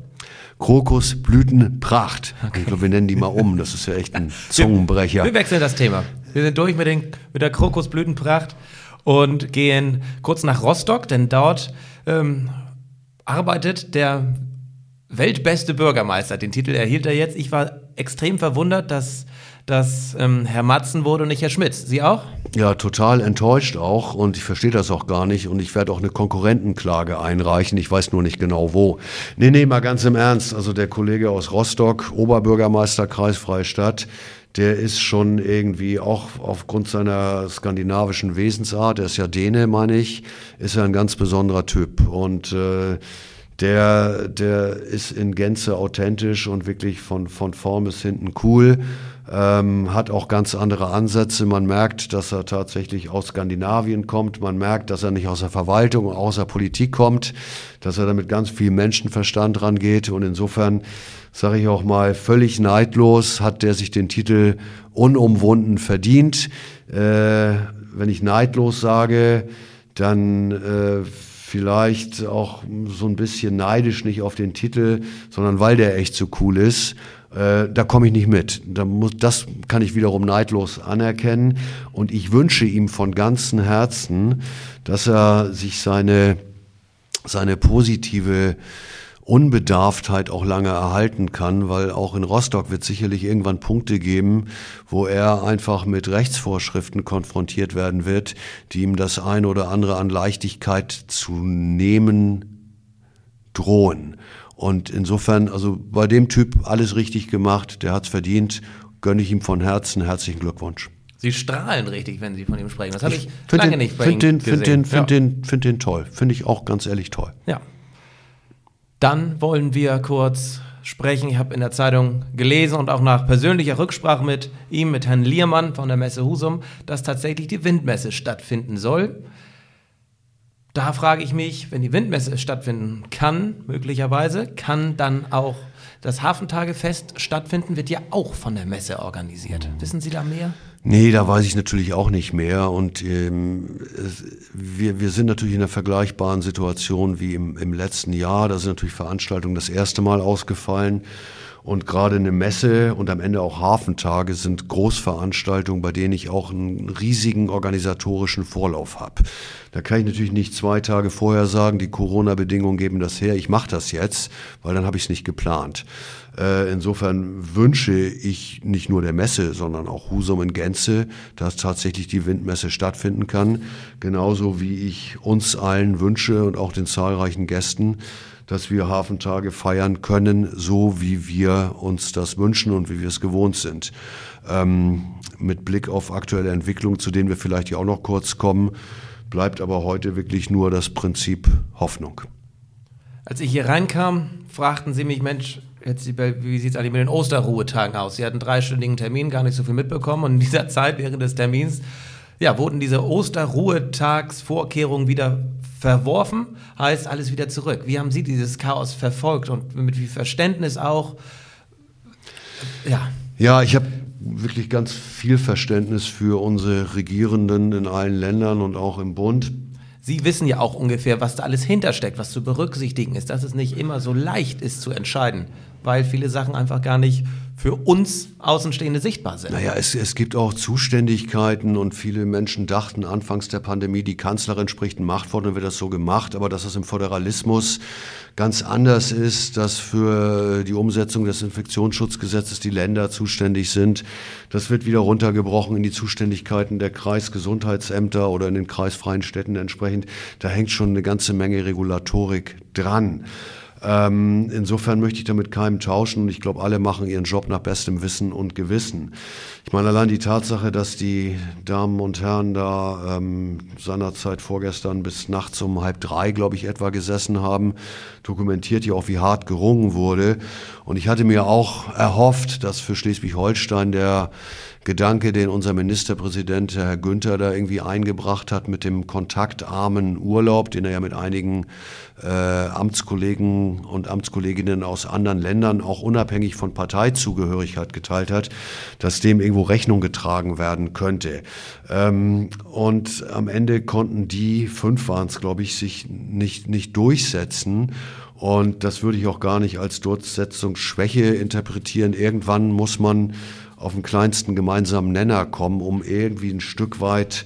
Krokusblütenpracht. 0.59 2.33
Okay. 2.45 2.59
Ich 2.59 2.65
glaube, 2.65 2.83
wir 2.83 2.89
nennen 2.89 3.07
die 3.07 3.15
mal 3.15 3.27
um. 3.27 3.57
Das 3.57 3.73
ist 3.73 3.87
ja 3.87 3.95
echt 3.95 4.15
ein 4.15 4.31
Zungenbrecher. 4.49 5.23
Wir, 5.23 5.33
wir 5.33 5.39
wechseln 5.39 5.59
das 5.59 5.75
Thema. 5.75 6.03
Wir 6.33 6.43
sind 6.43 6.57
durch 6.57 6.75
mit, 6.75 6.87
den, 6.87 7.03
mit 7.33 7.41
der 7.41 7.49
Krokusblütenpracht 7.49 8.55
und 9.03 9.53
gehen 9.53 10.03
kurz 10.21 10.43
nach 10.43 10.63
Rostock, 10.63 11.07
denn 11.07 11.29
dort 11.29 11.73
ähm, 12.05 12.49
arbeitet 13.25 13.95
der 13.95 14.35
weltbeste 15.09 15.73
Bürgermeister. 15.73 16.37
Den 16.37 16.51
Titel 16.51 16.71
erhielt 16.71 17.05
er 17.05 17.15
jetzt. 17.15 17.35
Ich 17.35 17.51
war 17.51 17.79
extrem 17.95 18.39
verwundert, 18.39 18.91
dass 18.91 19.25
dass 19.65 20.15
ähm, 20.19 20.45
Herr 20.45 20.63
Matzen 20.63 21.05
wurde 21.05 21.23
und 21.23 21.29
nicht 21.29 21.41
Herr 21.41 21.49
Schmitz. 21.49 21.85
Sie 21.87 22.01
auch? 22.01 22.23
Ja, 22.55 22.75
total 22.75 23.19
enttäuscht 23.19 23.77
auch 23.77 24.13
und 24.13 24.37
ich 24.37 24.43
verstehe 24.43 24.71
das 24.71 24.91
auch 24.91 25.07
gar 25.07 25.25
nicht 25.25 25.47
und 25.47 25.61
ich 25.61 25.73
werde 25.75 25.91
auch 25.91 25.97
eine 25.97 26.09
Konkurrentenklage 26.09 27.19
einreichen. 27.19 27.77
Ich 27.77 27.89
weiß 27.89 28.11
nur 28.11 28.23
nicht 28.23 28.39
genau 28.39 28.73
wo. 28.73 28.99
Nee, 29.37 29.51
nee, 29.51 29.65
mal 29.65 29.81
ganz 29.81 30.05
im 30.05 30.15
Ernst. 30.15 30.53
Also 30.53 30.71
der 30.71 30.87
Kollege 30.87 31.31
aus 31.31 31.51
Rostock, 31.51 32.13
Oberbürgermeister 32.15 33.07
Kreisfreie 33.07 33.65
Stadt, 33.65 34.07
der 34.55 34.77
ist 34.77 35.01
schon 35.01 35.39
irgendwie 35.39 35.99
auch 35.99 36.39
aufgrund 36.39 36.87
seiner 36.87 37.49
skandinavischen 37.49 38.35
Wesensart, 38.37 38.99
der 38.99 39.07
ist 39.07 39.17
ja 39.17 39.27
Däne, 39.27 39.67
meine 39.67 39.97
ich, 39.97 40.23
ist 40.59 40.77
er 40.77 40.83
ein 40.83 40.93
ganz 40.93 41.15
besonderer 41.15 41.65
Typ 41.65 42.07
und 42.07 42.53
äh, 42.53 42.97
der, 43.59 44.27
der 44.27 44.77
ist 44.77 45.11
in 45.11 45.33
Gänze 45.33 45.75
authentisch 45.75 46.47
und 46.47 46.67
wirklich 46.67 47.01
von, 47.01 47.27
von 47.27 47.53
vorn 47.53 47.85
bis 47.85 48.01
hinten 48.01 48.33
cool 48.43 48.79
ähm, 49.31 49.93
hat 49.93 50.11
auch 50.11 50.27
ganz 50.27 50.53
andere 50.53 50.87
Ansätze. 50.87 51.45
Man 51.45 51.65
merkt, 51.65 52.13
dass 52.13 52.31
er 52.31 52.45
tatsächlich 52.45 53.09
aus 53.09 53.27
Skandinavien 53.27 54.05
kommt. 54.05 54.39
Man 54.39 54.57
merkt, 54.57 54.89
dass 54.89 55.03
er 55.03 55.11
nicht 55.11 55.27
aus 55.27 55.39
der 55.39 55.49
Verwaltung, 55.49 56.07
aus 56.11 56.35
der 56.35 56.45
Politik 56.45 56.91
kommt, 56.91 57.33
dass 57.79 57.97
er 57.97 58.05
da 58.05 58.13
mit 58.13 58.29
ganz 58.29 58.49
viel 58.49 58.71
Menschenverstand 58.71 59.61
rangeht. 59.61 60.09
Und 60.09 60.23
insofern 60.23 60.83
sage 61.31 61.57
ich 61.57 61.67
auch 61.67 61.83
mal, 61.83 62.13
völlig 62.13 62.59
neidlos 62.59 63.41
hat 63.41 63.63
der 63.63 63.73
sich 63.73 63.91
den 63.91 64.09
Titel 64.09 64.57
unumwunden 64.93 65.79
verdient. 65.79 66.49
Äh, 66.87 67.55
wenn 67.97 68.09
ich 68.09 68.21
neidlos 68.21 68.79
sage, 68.79 69.47
dann 69.95 70.51
äh, 70.51 71.03
vielleicht 71.03 72.25
auch 72.25 72.63
so 72.87 73.07
ein 73.07 73.15
bisschen 73.15 73.55
neidisch 73.55 74.05
nicht 74.05 74.21
auf 74.21 74.35
den 74.35 74.53
Titel, 74.53 75.01
sondern 75.29 75.59
weil 75.59 75.77
der 75.77 75.97
echt 75.97 76.13
so 76.13 76.27
cool 76.39 76.57
ist 76.57 76.95
äh, 77.35 77.69
da 77.71 77.83
komme 77.83 78.07
ich 78.07 78.13
nicht 78.13 78.27
mit. 78.27 78.61
Da 78.65 78.85
muss, 78.85 79.11
das 79.17 79.45
kann 79.67 79.81
ich 79.81 79.93
wiederum 79.93 80.23
neidlos 80.23 80.79
anerkennen. 80.79 81.57
Und 81.91 82.11
ich 82.11 82.31
wünsche 82.31 82.65
ihm 82.65 82.87
von 82.87 83.13
ganzem 83.13 83.59
Herzen, 83.59 84.41
dass 84.83 85.07
er 85.07 85.53
sich 85.53 85.81
seine, 85.81 86.37
seine 87.25 87.57
positive 87.57 88.55
Unbedarftheit 89.25 90.29
auch 90.29 90.45
lange 90.45 90.69
erhalten 90.69 91.31
kann, 91.31 91.67
weil 91.67 91.89
auch 91.91 92.15
in 92.15 92.23
Rostock 92.23 92.69
wird 92.69 92.83
sicherlich 92.83 93.23
irgendwann 93.23 93.59
Punkte 93.59 93.97
geben, 93.97 94.45
wo 94.87 95.07
er 95.07 95.43
einfach 95.43 95.85
mit 95.85 96.07
Rechtsvorschriften 96.07 97.03
konfrontiert 97.03 97.73
werden 97.73 98.05
wird, 98.05 98.35
die 98.71 98.83
ihm 98.83 98.95
das 98.95 99.17
eine 99.17 99.47
oder 99.47 99.69
andere 99.69 99.97
an 99.97 100.09
Leichtigkeit 100.09 100.91
zu 100.91 101.33
nehmen 101.33 102.55
drohen. 103.53 104.17
Und 104.55 104.89
insofern, 104.89 105.49
also 105.49 105.77
bei 105.77 106.07
dem 106.07 106.29
Typ 106.29 106.67
alles 106.67 106.95
richtig 106.95 107.27
gemacht, 107.27 107.83
der 107.83 107.91
hat's 107.91 108.07
verdient, 108.07 108.61
gönne 109.01 109.21
ich 109.21 109.31
ihm 109.31 109.41
von 109.41 109.61
Herzen 109.61 110.03
herzlichen 110.03 110.39
Glückwunsch. 110.39 110.89
Sie 111.17 111.31
strahlen 111.31 111.87
richtig, 111.87 112.21
wenn 112.21 112.35
Sie 112.35 112.45
von 112.45 112.59
ihm 112.59 112.69
sprechen. 112.69 112.93
Das 112.93 113.03
habe 113.03 113.15
ich, 113.15 113.27
ich 113.27 113.51
lange 113.51 113.71
den, 113.71 113.79
nicht 113.79 113.97
bei 113.97 114.05
find 114.05 114.23
Ihnen 114.23 114.39
den, 114.39 114.39
gesehen. 114.39 114.53
Finde 114.53 114.71
den, 114.71 114.85
find 114.85 115.11
ja. 115.11 115.19
den, 115.19 115.43
find 115.43 115.63
den 115.63 115.79
toll. 115.79 116.05
Finde 116.11 116.33
ich 116.33 116.45
auch 116.45 116.65
ganz 116.65 116.85
ehrlich 116.85 117.09
toll. 117.09 117.33
Ja. 117.45 117.61
Dann 118.99 119.41
wollen 119.41 119.73
wir 119.73 119.99
kurz 119.99 120.61
sprechen. 120.83 121.29
Ich 121.29 121.37
habe 121.37 121.53
in 121.53 121.61
der 121.61 121.71
Zeitung 121.71 122.25
gelesen 122.35 122.77
und 122.77 122.89
auch 122.89 123.01
nach 123.01 123.25
persönlicher 123.25 123.79
Rücksprache 123.79 124.23
mit 124.23 124.51
ihm, 124.69 124.91
mit 124.91 125.07
Herrn 125.07 125.23
Liermann 125.23 125.73
von 125.73 125.87
der 125.87 125.97
Messe 125.97 126.23
Husum, 126.23 126.61
dass 126.85 127.01
tatsächlich 127.01 127.47
die 127.47 127.63
Windmesse 127.63 128.11
stattfinden 128.11 128.77
soll. 128.77 129.23
Da 130.75 130.91
frage 130.91 131.23
ich 131.23 131.31
mich, 131.31 131.71
wenn 131.71 131.81
die 131.81 131.93
Windmesse 131.93 132.37
stattfinden 132.37 133.03
kann, 133.09 133.55
möglicherweise, 133.65 134.45
kann 134.45 134.97
dann 134.97 135.31
auch 135.31 135.55
das 136.01 136.21
Hafentagefest 136.21 137.13
stattfinden, 137.15 137.77
wird 137.77 137.89
ja 137.89 137.99
auch 138.09 138.33
von 138.33 138.55
der 138.55 138.65
Messe 138.65 138.99
organisiert. 138.99 139.69
Wissen 139.79 140.01
Sie 140.01 140.09
da 140.09 140.21
mehr? 140.21 140.53
Nee, 140.83 141.11
da 141.11 141.29
weiß 141.29 141.45
ich 141.45 141.55
natürlich 141.55 141.93
auch 141.93 142.09
nicht 142.09 142.33
mehr. 142.33 142.71
Und 142.71 143.01
ähm, 143.01 143.79
wir, 144.53 144.99
wir 144.99 145.11
sind 145.11 145.27
natürlich 145.27 145.55
in 145.55 145.61
einer 145.61 145.69
vergleichbaren 145.69 146.41
Situation 146.41 147.21
wie 147.21 147.35
im, 147.35 147.57
im 147.57 147.71
letzten 147.71 148.11
Jahr. 148.11 148.49
Da 148.49 148.59
sind 148.59 148.71
natürlich 148.71 148.93
Veranstaltungen 148.93 149.55
das 149.55 149.69
erste 149.69 150.01
Mal 150.01 150.19
ausgefallen. 150.19 151.03
Und 151.65 151.87
gerade 151.87 152.17
eine 152.17 152.31
Messe 152.31 152.93
und 152.93 153.09
am 153.09 153.19
Ende 153.19 153.41
auch 153.41 153.59
Hafentage 153.59 154.35
sind 154.35 154.67
Großveranstaltungen, 154.67 155.81
bei 155.81 155.91
denen 155.91 156.13
ich 156.13 156.29
auch 156.29 156.51
einen 156.51 156.89
riesigen 156.89 157.49
organisatorischen 157.49 158.45
Vorlauf 158.45 158.99
habe. 158.99 159.23
Da 159.71 159.81
kann 159.81 159.99
ich 159.99 160.05
natürlich 160.05 160.31
nicht 160.31 160.53
zwei 160.53 160.79
Tage 160.79 161.09
vorher 161.09 161.47
sagen, 161.47 161.79
die 161.79 161.89
Corona-Bedingungen 161.89 162.77
geben 162.77 162.99
das 162.99 163.19
her, 163.19 163.35
ich 163.35 163.49
mache 163.49 163.67
das 163.67 163.91
jetzt, 163.91 164.31
weil 164.61 164.75
dann 164.75 164.85
habe 164.85 164.97
ich 164.97 165.03
es 165.03 165.09
nicht 165.09 165.25
geplant. 165.25 165.85
Äh, 166.37 166.71
insofern 166.71 167.55
wünsche 167.55 167.93
ich 167.93 168.61
nicht 168.63 168.89
nur 168.89 169.01
der 169.01 169.13
Messe, 169.13 169.53
sondern 169.53 169.87
auch 169.87 170.11
Husum 170.11 170.41
in 170.41 170.53
Gänze, 170.53 171.07
dass 171.35 171.55
tatsächlich 171.55 172.07
die 172.07 172.25
Windmesse 172.25 172.69
stattfinden 172.69 173.27
kann. 173.27 173.63
Genauso 173.99 174.59
wie 174.59 174.75
ich 174.87 175.17
uns 175.21 175.55
allen 175.55 175.99
wünsche 175.99 176.43
und 176.43 176.57
auch 176.57 176.73
den 176.73 176.85
zahlreichen 176.85 177.47
Gästen, 177.47 177.97
dass 178.47 178.69
wir 178.69 178.87
Hafentage 178.87 179.51
feiern 179.51 180.01
können, 180.01 180.49
so 180.53 181.01
wie 181.01 181.27
wir 181.27 181.75
uns 181.79 182.11
das 182.11 182.37
wünschen 182.37 182.73
und 182.73 182.89
wie 182.89 182.99
wir 182.99 183.07
es 183.07 183.21
gewohnt 183.21 183.55
sind. 183.55 183.91
Ähm, 184.47 185.05
mit 185.39 185.65
Blick 185.65 185.89
auf 185.89 186.11
aktuelle 186.11 186.51
Entwicklungen, 186.51 186.99
zu 186.99 187.11
denen 187.11 187.29
wir 187.29 187.37
vielleicht 187.37 187.69
ja 187.69 187.77
auch 187.77 187.85
noch 187.85 188.03
kurz 188.03 188.37
kommen, 188.37 188.71
bleibt 189.29 189.61
aber 189.61 189.83
heute 189.83 190.15
wirklich 190.15 190.49
nur 190.49 190.69
das 190.69 190.89
Prinzip 190.89 191.47
Hoffnung. 191.75 192.21
Als 193.25 193.39
ich 193.39 193.51
hier 193.51 193.65
reinkam, 193.65 194.29
fragten 194.47 194.93
Sie 194.93 195.03
mich, 195.03 195.21
Mensch, 195.21 195.61
wie 195.85 196.59
sieht 196.59 196.71
es 196.71 196.75
eigentlich 196.75 196.91
mit 196.91 197.01
den 197.01 197.09
Osterruhetagen 197.09 197.95
aus? 197.95 198.15
Sie 198.15 198.25
hatten 198.25 198.35
einen 198.35 198.41
dreistündigen 198.41 198.97
Termin, 198.97 199.29
gar 199.29 199.43
nicht 199.43 199.55
so 199.55 199.63
viel 199.63 199.75
mitbekommen 199.75 200.23
und 200.23 200.33
in 200.33 200.39
dieser 200.39 200.67
Zeit, 200.69 200.97
während 200.97 201.21
des 201.21 201.35
Termins, 201.35 201.81
ja, 202.39 202.57
wurden 202.57 202.79
diese 202.79 203.05
Osterruhetagsvorkehrungen 203.05 205.07
wieder 205.07 205.43
verworfen, 205.79 206.47
heißt 206.79 207.07
alles 207.07 207.31
wieder 207.31 207.47
zurück. 207.47 207.83
Wie 207.85 207.99
haben 207.99 208.11
Sie 208.11 208.23
dieses 208.23 208.57
Chaos 208.57 208.93
verfolgt 208.93 209.49
und 209.49 209.75
mit 209.75 209.99
wie 209.99 210.07
Verständnis 210.07 210.77
auch? 210.77 211.17
Ja. 212.89 213.09
Ja, 213.37 213.61
ich 213.61 213.75
habe 213.75 213.85
wirklich 214.19 214.69
ganz 214.69 214.91
viel 214.91 215.37
Verständnis 215.37 216.05
für 216.05 216.41
unsere 216.41 216.95
Regierenden 216.95 217.73
in 217.73 217.85
allen 217.85 218.15
Ländern 218.15 218.61
und 218.61 218.75
auch 218.75 218.97
im 218.97 219.13
Bund. 219.13 219.51
Sie 220.01 220.23
wissen 220.23 220.47
ja 220.47 220.59
auch 220.59 220.73
ungefähr, 220.73 221.21
was 221.21 221.35
da 221.35 221.43
alles 221.43 221.63
hintersteckt, 221.63 222.17
was 222.17 222.31
zu 222.31 222.43
berücksichtigen 222.43 223.15
ist, 223.15 223.29
dass 223.29 223.43
es 223.43 223.53
nicht 223.53 223.77
immer 223.77 223.99
so 223.99 224.13
leicht 224.13 224.61
ist 224.61 224.81
zu 224.81 224.91
entscheiden, 224.91 225.47
weil 225.85 226.03
viele 226.03 226.29
Sachen 226.29 226.55
einfach 226.55 226.81
gar 226.81 226.97
nicht 226.97 227.23
für 227.57 227.73
uns 227.73 228.27
Außenstehende 228.39 228.99
sichtbar 228.99 229.37
sind. 229.37 229.53
Naja, 229.53 229.73
es, 229.75 229.95
es 229.95 230.13
gibt 230.15 230.35
auch 230.35 230.53
Zuständigkeiten 230.53 231.77
und 231.77 231.95
viele 231.95 232.25
Menschen 232.25 232.67
dachten 232.67 233.05
anfangs 233.05 233.47
der 233.47 233.59
Pandemie, 233.59 234.03
die 234.03 234.17
Kanzlerin 234.17 234.67
spricht 234.67 234.99
ein 234.99 235.05
Machtwort 235.05 235.45
und 235.45 235.55
wird 235.55 235.65
das 235.65 235.77
so 235.77 235.89
gemacht, 235.89 236.35
aber 236.35 236.49
dass 236.49 236.63
das 236.63 236.75
im 236.75 236.83
Föderalismus 236.83 237.79
ganz 238.35 238.61
anders 238.61 239.13
ist, 239.13 239.55
dass 239.55 239.79
für 239.79 240.65
die 240.65 240.73
Umsetzung 240.73 241.23
des 241.23 241.41
Infektionsschutzgesetzes 241.41 242.59
die 242.59 242.69
Länder 242.69 243.09
zuständig 243.09 243.69
sind. 243.69 244.03
Das 244.49 244.69
wird 244.69 244.85
wieder 244.85 244.99
runtergebrochen 244.99 245.77
in 245.77 245.83
die 245.83 245.91
Zuständigkeiten 245.91 246.77
der 246.77 246.89
Kreisgesundheitsämter 246.89 248.29
oder 248.29 248.49
in 248.49 248.55
den 248.55 248.67
kreisfreien 248.67 249.21
Städten 249.21 249.55
entsprechend. 249.55 250.07
Da 250.39 250.49
hängt 250.49 250.71
schon 250.71 250.89
eine 250.89 251.01
ganze 251.01 251.31
Menge 251.31 251.65
Regulatorik 251.65 252.57
dran. 252.73 253.23
Ähm, 253.83 254.49
insofern 254.51 254.99
möchte 254.99 255.19
ich 255.19 255.25
damit 255.25 255.51
keinem 255.51 255.79
tauschen 255.79 256.23
und 256.23 256.29
ich 256.29 256.39
glaube, 256.39 256.61
alle 256.61 256.79
machen 256.79 257.07
ihren 257.07 257.25
Job 257.25 257.47
nach 257.49 257.59
bestem 257.59 258.01
Wissen 258.01 258.31
und 258.31 258.55
Gewissen. 258.55 259.13
Ich 259.65 259.73
meine, 259.73 259.89
allein 259.89 260.07
die 260.07 260.19
Tatsache, 260.19 260.71
dass 260.71 260.95
die 260.95 261.37
Damen 261.63 261.99
und 261.99 262.21
Herren 262.21 262.53
da 262.53 263.17
ähm, 263.17 263.57
seinerzeit 263.77 264.41
vorgestern 264.41 265.03
bis 265.03 265.27
nachts 265.27 265.61
um 265.61 265.81
halb 265.81 265.99
drei, 265.99 266.31
glaube 266.31 266.55
ich, 266.55 266.65
etwa 266.65 266.89
gesessen 266.89 267.41
haben, 267.41 267.73
dokumentiert 268.23 268.85
ja 268.85 268.93
auch, 268.93 269.07
wie 269.07 269.19
hart 269.19 269.45
gerungen 269.45 269.93
wurde. 269.93 270.37
Und 270.85 270.97
ich 270.97 271.07
hatte 271.07 271.23
mir 271.23 271.45
auch 271.45 271.93
erhofft, 271.95 272.63
dass 272.63 272.79
für 272.79 272.95
Schleswig-Holstein 272.95 273.91
der 273.91 274.31
Gedanke, 274.85 275.33
den 275.33 275.49
unser 275.49 275.73
Ministerpräsident 275.73 276.75
Herr 276.75 276.95
Günther 276.95 277.39
da 277.39 277.51
irgendwie 277.51 277.81
eingebracht 277.81 278.51
hat 278.51 278.67
mit 278.67 278.83
dem 278.83 279.07
kontaktarmen 279.07 280.19
Urlaub, 280.19 280.69
den 280.69 280.85
er 280.85 280.91
ja 280.91 280.99
mit 280.99 281.11
einigen 281.11 281.65
äh, 282.21 282.27
Amtskollegen 282.27 283.79
und 283.79 284.07
Amtskolleginnen 284.07 284.83
aus 284.83 285.07
anderen 285.07 285.39
Ländern 285.39 285.81
auch 285.81 286.03
unabhängig 286.03 286.55
von 286.55 286.75
Parteizugehörigkeit 286.75 287.93
geteilt 287.93 288.29
hat, 288.29 288.49
dass 288.99 289.21
dem 289.21 289.41
irgendwo 289.41 289.63
Rechnung 289.63 290.01
getragen 290.01 290.59
werden 290.59 290.93
könnte. 290.93 291.41
Ähm, 291.89 292.51
und 292.71 293.25
am 293.33 293.47
Ende 293.47 293.81
konnten 293.81 294.27
die, 294.27 294.67
fünf 294.67 295.09
waren 295.09 295.27
es, 295.27 295.41
glaube 295.41 295.63
ich, 295.63 295.77
sich 295.77 296.07
nicht, 296.07 296.69
nicht 296.69 296.95
durchsetzen. 296.95 297.91
Und 298.35 298.83
das 298.83 299.01
würde 299.01 299.17
ich 299.17 299.25
auch 299.25 299.39
gar 299.39 299.59
nicht 299.59 299.79
als 299.79 300.01
Durchsetzungsschwäche 300.01 301.23
interpretieren. 301.23 302.13
Irgendwann 302.13 302.71
muss 302.71 302.99
man 302.99 303.33
auf 303.77 303.93
den 303.93 304.03
kleinsten 304.03 304.55
gemeinsamen 304.55 305.11
Nenner 305.11 305.45
kommen, 305.45 305.81
um 305.81 306.03
irgendwie 306.03 306.51
ein 306.51 306.61
Stück 306.61 307.01
weit 307.01 307.45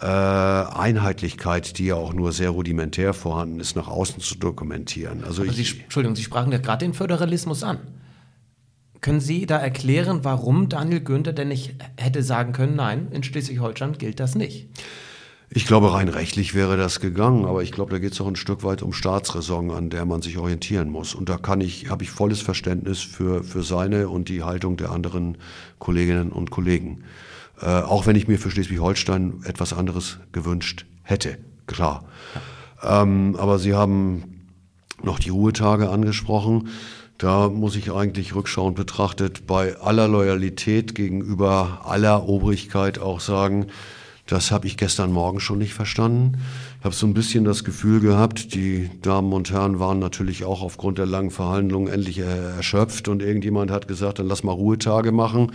äh, 0.00 0.06
Einheitlichkeit, 0.06 1.78
die 1.78 1.86
ja 1.86 1.94
auch 1.96 2.12
nur 2.12 2.32
sehr 2.32 2.50
rudimentär 2.50 3.14
vorhanden 3.14 3.60
ist, 3.60 3.76
nach 3.76 3.88
außen 3.88 4.20
zu 4.20 4.36
dokumentieren. 4.36 5.24
Also 5.24 5.44
ich, 5.44 5.56
Sie, 5.56 5.80
Entschuldigung, 5.80 6.16
Sie 6.16 6.22
sprachen 6.22 6.52
ja 6.52 6.58
gerade 6.58 6.84
den 6.84 6.94
Föderalismus 6.94 7.62
an. 7.62 7.78
Können 9.00 9.20
Sie 9.20 9.46
da 9.46 9.58
erklären, 9.58 10.20
warum 10.22 10.68
Daniel 10.68 11.00
Günther 11.00 11.32
denn 11.32 11.48
nicht 11.48 11.76
hätte 11.96 12.22
sagen 12.22 12.52
können, 12.52 12.76
nein, 12.76 13.08
in 13.12 13.22
Schleswig-Holstein 13.22 13.92
gilt 13.98 14.18
das 14.18 14.34
nicht? 14.34 14.68
Ich 15.50 15.66
glaube, 15.66 15.94
rein 15.94 16.08
rechtlich 16.08 16.54
wäre 16.54 16.76
das 16.76 17.00
gegangen, 17.00 17.46
aber 17.46 17.62
ich 17.62 17.72
glaube, 17.72 17.90
da 17.90 17.98
geht 17.98 18.12
es 18.12 18.20
auch 18.20 18.26
ein 18.26 18.36
Stück 18.36 18.64
weit 18.64 18.82
um 18.82 18.92
Staatsräson, 18.92 19.70
an 19.70 19.88
der 19.88 20.04
man 20.04 20.20
sich 20.20 20.36
orientieren 20.36 20.90
muss. 20.90 21.14
Und 21.14 21.30
da 21.30 21.38
kann 21.38 21.62
ich, 21.62 21.88
habe 21.88 22.04
ich 22.04 22.10
volles 22.10 22.42
Verständnis 22.42 23.00
für, 23.00 23.42
für 23.42 23.62
seine 23.62 24.10
und 24.10 24.28
die 24.28 24.42
Haltung 24.42 24.76
der 24.76 24.90
anderen 24.90 25.38
Kolleginnen 25.78 26.32
und 26.32 26.50
Kollegen. 26.50 27.04
Äh, 27.62 27.80
auch 27.80 28.06
wenn 28.06 28.14
ich 28.14 28.28
mir 28.28 28.38
für 28.38 28.50
Schleswig-Holstein 28.50 29.40
etwas 29.44 29.72
anderes 29.72 30.18
gewünscht 30.32 30.84
hätte, 31.02 31.38
klar. 31.66 32.04
Ähm, 32.82 33.34
aber 33.38 33.58
Sie 33.58 33.74
haben 33.74 34.44
noch 35.02 35.18
die 35.18 35.30
Ruhetage 35.30 35.88
angesprochen. 35.88 36.68
Da 37.16 37.48
muss 37.48 37.74
ich 37.74 37.90
eigentlich 37.90 38.34
rückschauend 38.34 38.76
betrachtet 38.76 39.46
bei 39.46 39.76
aller 39.78 40.08
Loyalität 40.08 40.94
gegenüber 40.94 41.80
aller 41.84 42.28
Obrigkeit 42.28 42.98
auch 42.98 43.20
sagen, 43.20 43.68
das 44.28 44.50
habe 44.50 44.66
ich 44.66 44.76
gestern 44.76 45.10
Morgen 45.10 45.40
schon 45.40 45.58
nicht 45.58 45.72
verstanden. 45.72 46.38
Ich 46.78 46.84
habe 46.84 46.94
so 46.94 47.06
ein 47.06 47.14
bisschen 47.14 47.44
das 47.44 47.64
Gefühl 47.64 48.00
gehabt, 48.00 48.54
die 48.54 48.90
Damen 49.00 49.32
und 49.32 49.50
Herren 49.50 49.80
waren 49.80 49.98
natürlich 49.98 50.44
auch 50.44 50.60
aufgrund 50.62 50.98
der 50.98 51.06
langen 51.06 51.30
Verhandlungen 51.30 51.90
endlich 51.90 52.18
erschöpft 52.18 53.08
und 53.08 53.22
irgendjemand 53.22 53.70
hat 53.70 53.88
gesagt, 53.88 54.18
dann 54.18 54.28
lass 54.28 54.44
mal 54.44 54.52
Ruhetage 54.52 55.12
machen. 55.12 55.52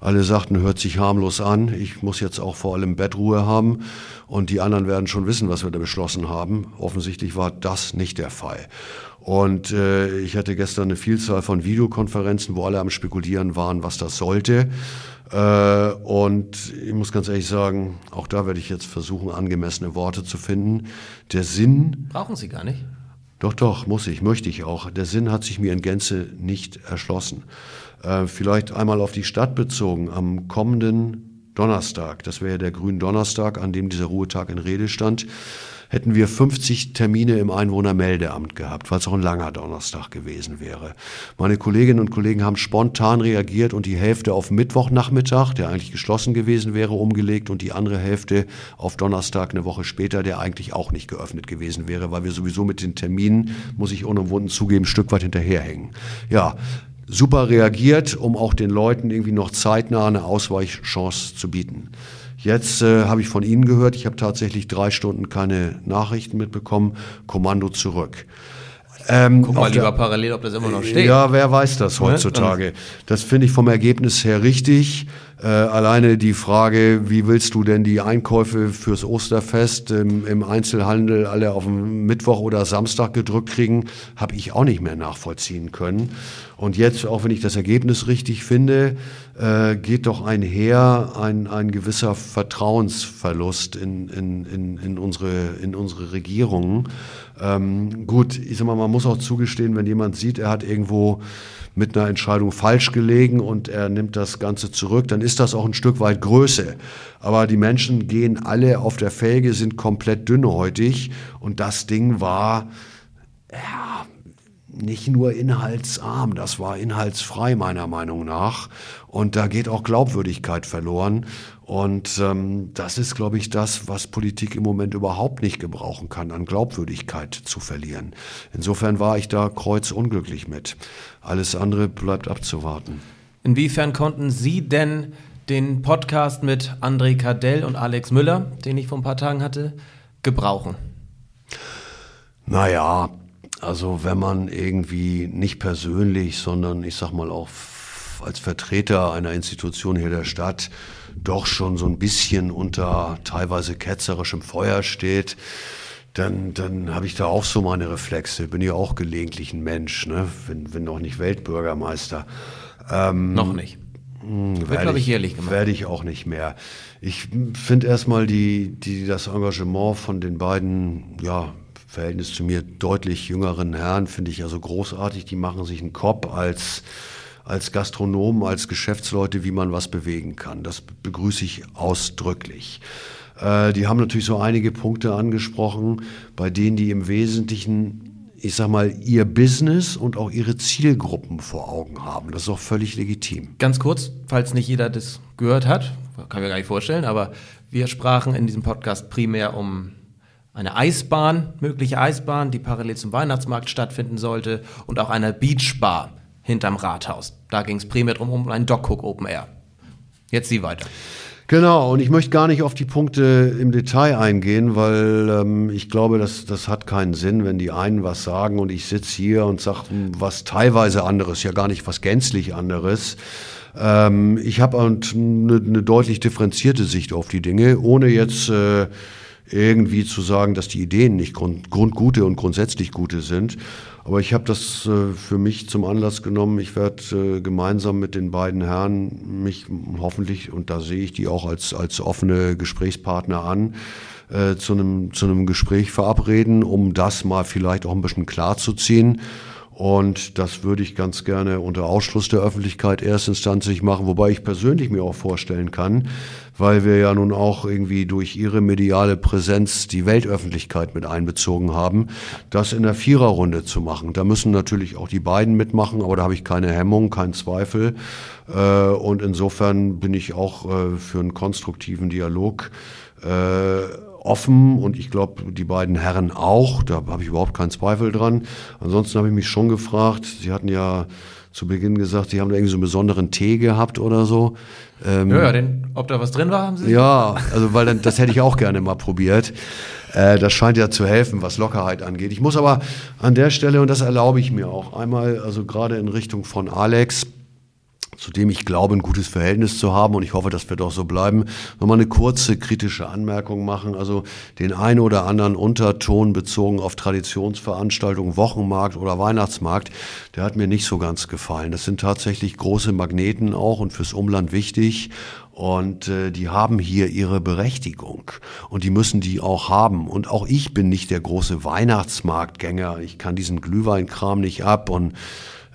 Alle 0.00 0.24
sagten, 0.24 0.60
hört 0.60 0.78
sich 0.78 0.98
harmlos 0.98 1.42
an. 1.42 1.72
Ich 1.74 2.02
muss 2.02 2.20
jetzt 2.20 2.38
auch 2.38 2.56
vor 2.56 2.74
allem 2.74 2.96
Bettruhe 2.96 3.44
haben 3.44 3.80
und 4.26 4.48
die 4.48 4.62
anderen 4.62 4.86
werden 4.86 5.06
schon 5.06 5.26
wissen, 5.26 5.50
was 5.50 5.62
wir 5.62 5.70
da 5.70 5.78
beschlossen 5.78 6.28
haben. 6.28 6.72
Offensichtlich 6.78 7.36
war 7.36 7.50
das 7.50 7.92
nicht 7.92 8.16
der 8.16 8.30
Fall. 8.30 8.66
Und 9.26 9.72
äh, 9.72 10.20
ich 10.20 10.36
hatte 10.36 10.54
gestern 10.54 10.84
eine 10.84 10.94
Vielzahl 10.94 11.42
von 11.42 11.64
Videokonferenzen, 11.64 12.54
wo 12.54 12.64
alle 12.64 12.78
am 12.78 12.90
Spekulieren 12.90 13.56
waren, 13.56 13.82
was 13.82 13.98
das 13.98 14.16
sollte. 14.18 14.68
Äh, 15.32 15.90
und 16.04 16.72
ich 16.72 16.94
muss 16.94 17.10
ganz 17.10 17.26
ehrlich 17.26 17.48
sagen, 17.48 17.98
auch 18.12 18.28
da 18.28 18.46
werde 18.46 18.60
ich 18.60 18.68
jetzt 18.68 18.86
versuchen, 18.86 19.32
angemessene 19.32 19.96
Worte 19.96 20.22
zu 20.22 20.38
finden. 20.38 20.86
Der 21.32 21.42
Sinn. 21.42 22.08
Brauchen 22.12 22.36
Sie 22.36 22.46
gar 22.46 22.62
nicht. 22.62 22.84
Doch, 23.40 23.52
doch, 23.52 23.88
muss 23.88 24.06
ich, 24.06 24.22
möchte 24.22 24.48
ich 24.48 24.62
auch. 24.62 24.92
Der 24.92 25.06
Sinn 25.06 25.32
hat 25.32 25.42
sich 25.42 25.58
mir 25.58 25.72
in 25.72 25.82
Gänze 25.82 26.28
nicht 26.38 26.78
erschlossen. 26.88 27.42
Äh, 28.04 28.28
vielleicht 28.28 28.70
einmal 28.70 29.00
auf 29.00 29.10
die 29.10 29.24
Stadt 29.24 29.56
bezogen. 29.56 30.08
Am 30.08 30.46
kommenden 30.46 31.50
Donnerstag, 31.56 32.22
das 32.22 32.42
wäre 32.42 32.52
ja 32.52 32.58
der 32.58 32.70
Gründonnerstag, 32.70 33.58
an 33.58 33.72
dem 33.72 33.88
dieser 33.88 34.04
Ruhetag 34.04 34.50
in 34.50 34.58
Rede 34.58 34.86
stand, 34.86 35.26
hätten 35.88 36.14
wir 36.14 36.28
50 36.28 36.92
Termine 36.92 37.38
im 37.38 37.50
Einwohnermeldeamt 37.50 38.56
gehabt, 38.56 38.90
weil 38.90 38.98
es 38.98 39.08
auch 39.08 39.12
ein 39.12 39.22
langer 39.22 39.52
Donnerstag 39.52 40.10
gewesen 40.10 40.60
wäre. 40.60 40.94
Meine 41.38 41.56
Kolleginnen 41.56 42.00
und 42.00 42.10
Kollegen 42.10 42.42
haben 42.42 42.56
spontan 42.56 43.20
reagiert 43.20 43.74
und 43.74 43.86
die 43.86 43.96
Hälfte 43.96 44.34
auf 44.34 44.50
Mittwochnachmittag, 44.50 45.54
der 45.54 45.68
eigentlich 45.68 45.92
geschlossen 45.92 46.34
gewesen 46.34 46.74
wäre, 46.74 46.94
umgelegt 46.94 47.50
und 47.50 47.62
die 47.62 47.72
andere 47.72 47.98
Hälfte 47.98 48.46
auf 48.76 48.96
Donnerstag 48.96 49.50
eine 49.50 49.64
Woche 49.64 49.84
später, 49.84 50.22
der 50.22 50.38
eigentlich 50.38 50.72
auch 50.72 50.92
nicht 50.92 51.08
geöffnet 51.08 51.46
gewesen 51.46 51.88
wäre, 51.88 52.10
weil 52.10 52.24
wir 52.24 52.32
sowieso 52.32 52.64
mit 52.64 52.82
den 52.82 52.94
Terminen, 52.94 53.56
muss 53.76 53.92
ich 53.92 54.04
unumwunden 54.04 54.48
zugeben, 54.48 54.84
ein 54.84 54.86
Stück 54.86 55.12
weit 55.12 55.22
hinterherhängen. 55.22 55.90
Ja, 56.30 56.56
super 57.06 57.48
reagiert, 57.48 58.16
um 58.16 58.36
auch 58.36 58.54
den 58.54 58.70
Leuten 58.70 59.10
irgendwie 59.10 59.32
noch 59.32 59.50
zeitnah 59.50 60.08
eine 60.08 60.24
Ausweichchance 60.24 61.36
zu 61.36 61.50
bieten. 61.50 61.90
Jetzt 62.46 62.80
äh, 62.80 63.06
habe 63.06 63.20
ich 63.22 63.28
von 63.28 63.42
Ihnen 63.42 63.64
gehört, 63.64 63.96
ich 63.96 64.06
habe 64.06 64.14
tatsächlich 64.14 64.68
drei 64.68 64.92
Stunden 64.92 65.28
keine 65.28 65.80
Nachrichten 65.84 66.36
mitbekommen. 66.36 66.96
Kommando 67.26 67.70
zurück. 67.70 68.24
Ähm, 69.08 69.42
Guck 69.42 69.54
mal 69.54 69.70
lieber 69.70 69.92
parallel, 69.92 70.32
ob 70.32 70.42
das 70.42 70.54
immer 70.54 70.68
noch 70.68 70.82
steht. 70.82 71.06
Ja, 71.06 71.32
wer 71.32 71.50
weiß 71.50 71.78
das 71.78 72.00
heutzutage. 72.00 72.72
Das 73.06 73.22
finde 73.22 73.46
ich 73.46 73.52
vom 73.52 73.68
Ergebnis 73.68 74.24
her 74.24 74.42
richtig. 74.42 75.06
Äh, 75.42 75.48
alleine 75.48 76.16
die 76.16 76.32
Frage, 76.32 77.02
wie 77.10 77.26
willst 77.26 77.54
du 77.54 77.62
denn 77.62 77.84
die 77.84 78.00
Einkäufe 78.00 78.70
fürs 78.70 79.04
Osterfest 79.04 79.90
im, 79.90 80.26
im 80.26 80.42
Einzelhandel 80.42 81.26
alle 81.26 81.52
auf 81.52 81.64
den 81.64 82.06
Mittwoch 82.06 82.40
oder 82.40 82.64
Samstag 82.64 83.12
gedrückt 83.12 83.50
kriegen, 83.50 83.84
habe 84.16 84.34
ich 84.34 84.52
auch 84.52 84.64
nicht 84.64 84.80
mehr 84.80 84.96
nachvollziehen 84.96 85.72
können. 85.72 86.16
Und 86.56 86.78
jetzt, 86.78 87.04
auch 87.04 87.22
wenn 87.22 87.30
ich 87.30 87.40
das 87.40 87.54
Ergebnis 87.54 88.06
richtig 88.06 88.44
finde, 88.44 88.96
äh, 89.38 89.76
geht 89.76 90.06
doch 90.06 90.24
einher 90.24 91.12
ein, 91.20 91.46
ein 91.48 91.70
gewisser 91.70 92.14
Vertrauensverlust 92.14 93.76
in, 93.76 94.08
in, 94.08 94.46
in, 94.46 94.78
in, 94.78 94.98
unsere, 94.98 95.50
in 95.60 95.74
unsere 95.74 96.12
Regierungen. 96.12 96.88
Ähm, 97.40 98.06
gut, 98.06 98.38
ich 98.38 98.56
sag 98.56 98.66
mal, 98.66 98.76
man 98.76 98.90
muss 98.90 99.06
auch 99.06 99.18
zugestehen, 99.18 99.76
wenn 99.76 99.86
jemand 99.86 100.16
sieht, 100.16 100.38
er 100.38 100.48
hat 100.48 100.62
irgendwo 100.62 101.20
mit 101.74 101.96
einer 101.96 102.08
Entscheidung 102.08 102.52
falsch 102.52 102.92
gelegen 102.92 103.38
und 103.38 103.68
er 103.68 103.90
nimmt 103.90 104.16
das 104.16 104.38
Ganze 104.38 104.70
zurück, 104.70 105.08
dann 105.08 105.20
ist 105.20 105.40
das 105.40 105.54
auch 105.54 105.66
ein 105.66 105.74
Stück 105.74 106.00
weit 106.00 106.22
Größe. 106.22 106.76
Aber 107.20 107.46
die 107.46 107.58
Menschen 107.58 108.08
gehen 108.08 108.44
alle 108.44 108.78
auf 108.78 108.96
der 108.96 109.10
Felge, 109.10 109.52
sind 109.52 109.76
komplett 109.76 110.28
dünnhäutig 110.28 111.10
und 111.38 111.60
das 111.60 111.86
Ding 111.86 112.20
war, 112.20 112.68
ja, 113.52 114.05
nicht 114.76 115.08
nur 115.08 115.32
inhaltsarm, 115.32 116.34
das 116.34 116.58
war 116.58 116.76
inhaltsfrei 116.76 117.56
meiner 117.56 117.86
Meinung 117.86 118.24
nach. 118.24 118.68
Und 119.06 119.36
da 119.36 119.46
geht 119.46 119.68
auch 119.68 119.82
Glaubwürdigkeit 119.82 120.66
verloren. 120.66 121.26
Und 121.62 122.20
ähm, 122.22 122.70
das 122.74 122.96
ist, 122.98 123.14
glaube 123.14 123.38
ich, 123.38 123.50
das, 123.50 123.88
was 123.88 124.06
Politik 124.06 124.54
im 124.54 124.62
Moment 124.62 124.94
überhaupt 124.94 125.42
nicht 125.42 125.58
gebrauchen 125.58 126.08
kann, 126.08 126.30
an 126.30 126.44
Glaubwürdigkeit 126.44 127.34
zu 127.34 127.58
verlieren. 127.58 128.12
Insofern 128.52 129.00
war 129.00 129.18
ich 129.18 129.28
da 129.28 129.48
kreuzunglücklich 129.48 130.46
mit. 130.46 130.76
Alles 131.20 131.56
andere 131.56 131.88
bleibt 131.88 132.28
abzuwarten. 132.28 133.00
Inwiefern 133.42 133.92
konnten 133.92 134.30
Sie 134.30 134.68
denn 134.68 135.12
den 135.48 135.82
Podcast 135.82 136.42
mit 136.42 136.76
André 136.80 137.16
Kardell 137.16 137.64
und 137.64 137.76
Alex 137.76 138.10
Müller, 138.10 138.52
den 138.64 138.78
ich 138.78 138.88
vor 138.88 138.98
ein 138.98 139.04
paar 139.04 139.16
Tagen 139.16 139.42
hatte, 139.42 139.74
gebrauchen? 140.22 140.74
Naja, 142.46 143.10
also 143.60 144.00
wenn 144.04 144.18
man 144.18 144.48
irgendwie 144.48 145.26
nicht 145.26 145.58
persönlich, 145.58 146.38
sondern 146.38 146.84
ich 146.84 146.96
sag 146.96 147.12
mal 147.12 147.30
auch 147.30 147.48
als 148.22 148.38
Vertreter 148.38 149.12
einer 149.12 149.32
Institution 149.32 149.96
hier 149.96 150.10
der 150.10 150.24
Stadt 150.24 150.70
doch 151.16 151.46
schon 151.46 151.76
so 151.76 151.86
ein 151.86 151.98
bisschen 151.98 152.50
unter 152.50 153.18
teilweise 153.24 153.74
ketzerischem 153.74 154.42
Feuer 154.42 154.82
steht, 154.82 155.36
dann, 156.12 156.54
dann 156.54 156.94
habe 156.94 157.06
ich 157.06 157.14
da 157.14 157.26
auch 157.26 157.44
so 157.44 157.62
meine 157.62 157.90
Reflexe. 157.90 158.48
Bin 158.48 158.62
ja 158.62 158.72
auch 158.72 158.94
gelegentlich 158.94 159.52
ein 159.52 159.62
Mensch, 159.62 160.06
ne? 160.06 160.28
wenn, 160.46 160.72
wenn 160.72 160.84
noch 160.84 160.98
nicht 160.98 161.18
Weltbürgermeister. 161.18 162.26
Ähm, 162.90 163.34
noch 163.34 163.52
nicht. 163.52 163.78
Hm, 164.20 164.68
Wird, 164.68 164.82
glaube 164.82 164.98
ich, 164.98 165.06
jährlich 165.06 165.36
gemacht. 165.36 165.50
Werde 165.50 165.70
ich 165.70 165.84
auch 165.84 166.04
nicht 166.04 166.26
mehr. 166.26 166.56
Ich 167.00 167.28
finde 167.54 167.86
erstmal 167.86 168.26
die, 168.26 168.72
die, 168.78 169.06
das 169.06 169.26
Engagement 169.26 169.96
von 169.98 170.20
den 170.20 170.38
beiden, 170.38 171.18
ja, 171.22 171.52
Verhältnis 171.96 172.34
zu 172.34 172.44
mir 172.44 172.60
deutlich 172.60 173.30
jüngeren 173.30 173.72
Herren, 173.72 174.06
finde 174.06 174.30
ich 174.30 174.42
also 174.42 174.60
großartig. 174.60 175.24
Die 175.24 175.34
machen 175.34 175.64
sich 175.64 175.80
einen 175.80 175.94
Kopf 175.94 176.26
als 176.30 176.82
als 177.42 177.72
Gastronomen, 177.72 178.42
als 178.42 178.68
Geschäftsleute, 178.68 179.44
wie 179.44 179.50
man 179.50 179.72
was 179.72 179.88
bewegen 179.88 180.36
kann. 180.36 180.62
Das 180.62 180.82
begrüße 180.82 181.44
ich 181.44 181.62
ausdrücklich. 181.72 182.82
Äh, 183.40 183.72
die 183.72 183.86
haben 183.86 183.98
natürlich 183.98 184.26
so 184.26 184.36
einige 184.36 184.72
Punkte 184.72 185.14
angesprochen, 185.14 186.02
bei 186.34 186.50
denen 186.50 186.76
die 186.76 186.90
im 186.90 187.08
Wesentlichen 187.08 188.02
ich 188.36 188.54
sag 188.54 188.68
mal, 188.68 188.94
ihr 189.00 189.24
Business 189.24 189.96
und 189.96 190.18
auch 190.18 190.30
ihre 190.30 190.58
Zielgruppen 190.58 191.40
vor 191.40 191.72
Augen 191.72 192.04
haben. 192.04 192.30
Das 192.30 192.42
ist 192.42 192.48
auch 192.50 192.58
völlig 192.58 192.94
legitim. 192.94 193.54
Ganz 193.58 193.78
kurz, 193.78 194.10
falls 194.26 194.52
nicht 194.52 194.68
jeder 194.68 194.90
das 194.90 195.20
gehört 195.38 195.66
hat, 195.66 195.94
kann 196.28 196.42
mir 196.42 196.48
gar 196.48 196.56
nicht 196.56 196.66
vorstellen, 196.66 197.06
aber 197.06 197.32
wir 197.70 197.86
sprachen 197.86 198.34
in 198.34 198.46
diesem 198.46 198.62
Podcast 198.62 199.08
primär 199.08 199.56
um 199.56 199.92
eine 200.56 200.74
Eisbahn, 200.74 201.52
mögliche 201.60 201.98
Eisbahn, 201.98 202.50
die 202.50 202.58
parallel 202.58 202.96
zum 202.96 203.12
Weihnachtsmarkt 203.12 203.68
stattfinden 203.68 204.16
sollte 204.16 204.62
und 204.86 204.98
auch 204.98 205.10
eine 205.10 205.34
Beachbar 205.34 206.14
hinterm 206.40 206.76
Rathaus. 206.76 207.38
Da 207.50 207.62
ging 207.62 207.76
es 207.76 207.86
primär 207.86 208.14
drum 208.14 208.30
um 208.30 208.48
ein 208.48 208.64
Dogcook 208.64 209.04
Open 209.04 209.26
Air. 209.26 209.48
Jetzt 210.30 210.48
Sie 210.48 210.62
weiter. 210.62 210.86
Genau, 211.48 211.92
und 211.92 212.00
ich 212.00 212.08
möchte 212.08 212.30
gar 212.30 212.48
nicht 212.48 212.62
auf 212.62 212.72
die 212.72 212.86
Punkte 212.86 213.54
im 213.60 213.70
Detail 213.70 214.18
eingehen, 214.18 214.74
weil 214.74 215.28
ähm, 215.28 215.70
ich 215.70 215.90
glaube, 215.90 216.18
das, 216.18 216.46
das 216.46 216.68
hat 216.68 216.86
keinen 216.86 217.12
Sinn, 217.12 217.44
wenn 217.44 217.58
die 217.58 217.70
einen 217.70 218.02
was 218.02 218.24
sagen 218.24 218.58
und 218.58 218.72
ich 218.72 218.86
sitze 218.86 219.14
hier 219.14 219.44
und 219.44 219.60
sage 219.60 219.82
was 220.18 220.44
teilweise 220.44 221.04
anderes, 221.04 221.42
ja 221.42 221.52
gar 221.52 221.68
nicht 221.68 221.86
was 221.86 222.00
gänzlich 222.00 222.54
anderes. 222.54 223.18
Ähm, 223.78 224.38
ich 224.42 224.60
habe 224.60 224.78
eine, 224.78 224.98
eine 225.14 225.82
deutlich 225.82 226.18
differenzierte 226.18 226.84
Sicht 226.84 227.12
auf 227.12 227.28
die 227.28 227.42
Dinge, 227.42 227.78
ohne 227.78 228.08
jetzt 228.08 228.48
äh, 228.48 228.86
irgendwie 229.50 230.04
zu 230.04 230.22
sagen, 230.22 230.54
dass 230.54 230.68
die 230.68 230.82
Ideen 230.82 231.16
nicht 231.16 231.34
grund, 231.34 231.70
grundgute 231.70 232.24
und 232.24 232.36
grundsätzlich 232.36 232.90
gute 232.90 233.20
sind. 233.20 233.56
Aber 234.04 234.20
ich 234.20 234.32
habe 234.34 234.44
das 234.44 234.86
äh, 234.86 235.12
für 235.14 235.38
mich 235.38 235.68
zum 235.68 235.84
Anlass 235.84 236.22
genommen. 236.22 236.58
Ich 236.60 236.76
werde 236.76 237.02
äh, 237.36 237.40
gemeinsam 237.40 237.98
mit 237.98 238.14
den 238.14 238.30
beiden 238.30 238.62
Herren 238.62 239.42
mich 239.42 239.66
hoffentlich, 239.98 240.52
und 240.52 240.70
da 240.70 240.80
sehe 240.80 241.02
ich 241.02 241.12
die 241.12 241.26
auch 241.26 241.44
als, 241.44 241.74
als 241.74 242.00
offene 242.00 242.56
Gesprächspartner 242.56 243.42
an, 243.42 243.74
äh, 244.30 244.56
zu, 244.56 244.74
einem, 244.74 245.12
zu 245.12 245.26
einem 245.26 245.46
Gespräch 245.46 245.90
verabreden, 245.90 246.62
um 246.62 246.94
das 246.94 247.24
mal 247.24 247.44
vielleicht 247.44 247.86
auch 247.86 247.92
ein 247.92 248.00
bisschen 248.00 248.26
klarzuziehen. 248.26 249.20
Und 249.76 250.38
das 250.38 250.64
würde 250.64 250.82
ich 250.82 250.94
ganz 250.94 251.24
gerne 251.24 251.60
unter 251.60 251.84
Ausschluss 251.84 252.30
der 252.30 252.40
Öffentlichkeit 252.40 253.02
erstinstanzlich 253.02 253.82
machen, 253.82 254.06
wobei 254.06 254.30
ich 254.30 254.42
persönlich 254.42 254.88
mir 254.88 255.02
auch 255.02 255.14
vorstellen 255.14 255.70
kann, 255.70 256.08
weil 256.58 256.84
wir 256.84 256.96
ja 256.98 257.14
nun 257.14 257.32
auch 257.32 257.64
irgendwie 257.64 258.06
durch 258.06 258.36
ihre 258.36 258.60
mediale 258.60 259.16
Präsenz 259.16 259.86
die 259.88 260.06
Weltöffentlichkeit 260.06 260.94
mit 260.94 261.06
einbezogen 261.06 261.74
haben, 261.74 262.08
das 262.50 262.72
in 262.72 262.82
der 262.82 262.94
Viererrunde 262.94 263.64
zu 263.64 263.80
machen. 263.80 264.12
Da 264.12 264.24
müssen 264.24 264.52
natürlich 264.52 264.96
auch 264.96 265.08
die 265.08 265.20
beiden 265.20 265.54
mitmachen, 265.54 266.02
aber 266.02 266.16
da 266.16 266.22
habe 266.22 266.34
ich 266.34 266.44
keine 266.44 266.72
Hemmung, 266.72 267.10
keinen 267.10 267.32
Zweifel. 267.32 267.94
Äh, 268.52 268.88
und 268.88 269.22
insofern 269.22 270.00
bin 270.00 270.14
ich 270.14 270.34
auch 270.34 270.64
äh, 270.64 270.96
für 270.96 271.20
einen 271.20 271.34
konstruktiven 271.34 272.08
Dialog 272.08 272.70
äh, 273.22 274.06
offen 274.26 274.78
und 274.78 274.98
ich 274.98 275.10
glaube, 275.10 275.52
die 275.52 275.64
beiden 275.64 275.96
Herren 275.96 276.30
auch. 276.32 276.82
Da 276.82 276.96
habe 277.06 277.22
ich 277.22 277.28
überhaupt 277.28 277.54
keinen 277.54 277.70
Zweifel 277.70 278.12
dran. 278.12 278.46
Ansonsten 278.80 279.18
habe 279.18 279.28
ich 279.28 279.34
mich 279.34 279.46
schon 279.46 279.68
gefragt, 279.68 280.24
Sie 280.24 280.52
hatten 280.52 280.68
ja 280.68 281.06
zu 281.56 281.66
Beginn 281.66 281.96
gesagt, 281.96 282.28
Sie 282.28 282.40
haben 282.42 282.50
da 282.50 282.54
irgendwie 282.56 282.70
so 282.70 282.76
einen 282.76 282.82
besonderen 282.82 283.30
Tee 283.30 283.56
gehabt 283.56 283.98
oder 283.98 284.26
so. 284.26 284.58
Ähm, 285.06 285.30
ja, 285.30 285.44
ja, 285.44 285.52
denn, 285.52 285.86
ob 285.94 286.06
da 286.06 286.20
was 286.20 286.30
drin 286.30 286.50
war, 286.50 286.66
haben 286.66 286.76
Sie? 286.76 286.90
Ja, 286.92 287.34
also 287.50 287.72
weil 287.72 287.86
dann, 287.86 288.02
das 288.02 288.18
hätte 288.18 288.30
ich 288.30 288.42
auch 288.42 288.58
gerne 288.58 288.82
mal 288.82 288.94
probiert. 288.94 289.54
Äh, 290.12 290.38
das 290.38 290.52
scheint 290.52 290.76
ja 290.76 290.90
zu 290.90 291.06
helfen, 291.06 291.40
was 291.40 291.56
Lockerheit 291.56 292.02
angeht. 292.02 292.30
Ich 292.30 292.42
muss 292.42 292.58
aber 292.58 292.80
an 293.18 293.34
der 293.34 293.48
Stelle, 293.48 293.80
und 293.80 293.88
das 293.88 294.02
erlaube 294.02 294.38
ich 294.38 294.52
mir 294.52 294.68
auch, 294.68 295.00
einmal, 295.00 295.38
also 295.38 295.64
gerade 295.64 295.96
in 295.96 296.08
Richtung 296.08 296.44
von 296.44 296.68
Alex, 296.68 297.26
zu 298.16 298.30
dem 298.30 298.50
ich 298.50 298.64
glaube, 298.64 298.94
ein 298.94 299.02
gutes 299.02 299.28
Verhältnis 299.28 299.78
zu 299.78 299.92
haben 299.92 300.14
und 300.14 300.22
ich 300.22 300.34
hoffe, 300.34 300.50
das 300.50 300.68
wird 300.70 300.80
auch 300.80 300.90
so 300.90 301.04
bleiben, 301.04 301.44
nochmal 301.80 301.98
eine 301.98 302.06
kurze 302.06 302.56
kritische 302.56 303.08
Anmerkung 303.08 303.64
machen. 303.64 303.94
Also 303.94 304.24
den 304.58 304.72
ein 304.72 305.00
oder 305.00 305.26
anderen 305.26 305.56
Unterton 305.56 306.32
bezogen 306.32 306.80
auf 306.80 306.96
Traditionsveranstaltungen, 306.96 308.36
Wochenmarkt 308.36 308.96
oder 308.96 309.18
Weihnachtsmarkt, 309.18 309.90
der 310.34 310.44
hat 310.44 310.56
mir 310.56 310.66
nicht 310.66 310.86
so 310.86 310.98
ganz 310.98 311.28
gefallen. 311.28 311.72
Das 311.72 311.84
sind 311.84 312.00
tatsächlich 312.00 312.56
große 312.56 312.92
Magneten 312.92 313.54
auch 313.54 313.80
und 313.80 313.92
fürs 313.92 314.12
Umland 314.12 314.52
wichtig. 314.52 315.10
Und 315.56 316.08
äh, 316.08 316.30
die 316.30 316.50
haben 316.50 316.78
hier 316.78 317.08
ihre 317.08 317.40
Berechtigung. 317.40 318.30
Und 318.68 318.84
die 318.84 318.90
müssen 318.90 319.22
die 319.22 319.40
auch 319.40 319.70
haben. 319.70 320.06
Und 320.06 320.28
auch 320.28 320.46
ich 320.46 320.74
bin 320.74 320.90
nicht 320.90 321.10
der 321.10 321.20
große 321.20 321.64
Weihnachtsmarktgänger. 321.64 322.98
Ich 322.98 323.16
kann 323.16 323.36
diesen 323.36 323.62
Glühweinkram 323.62 324.42
nicht 324.42 324.64
ab 324.64 324.90
und 324.90 325.14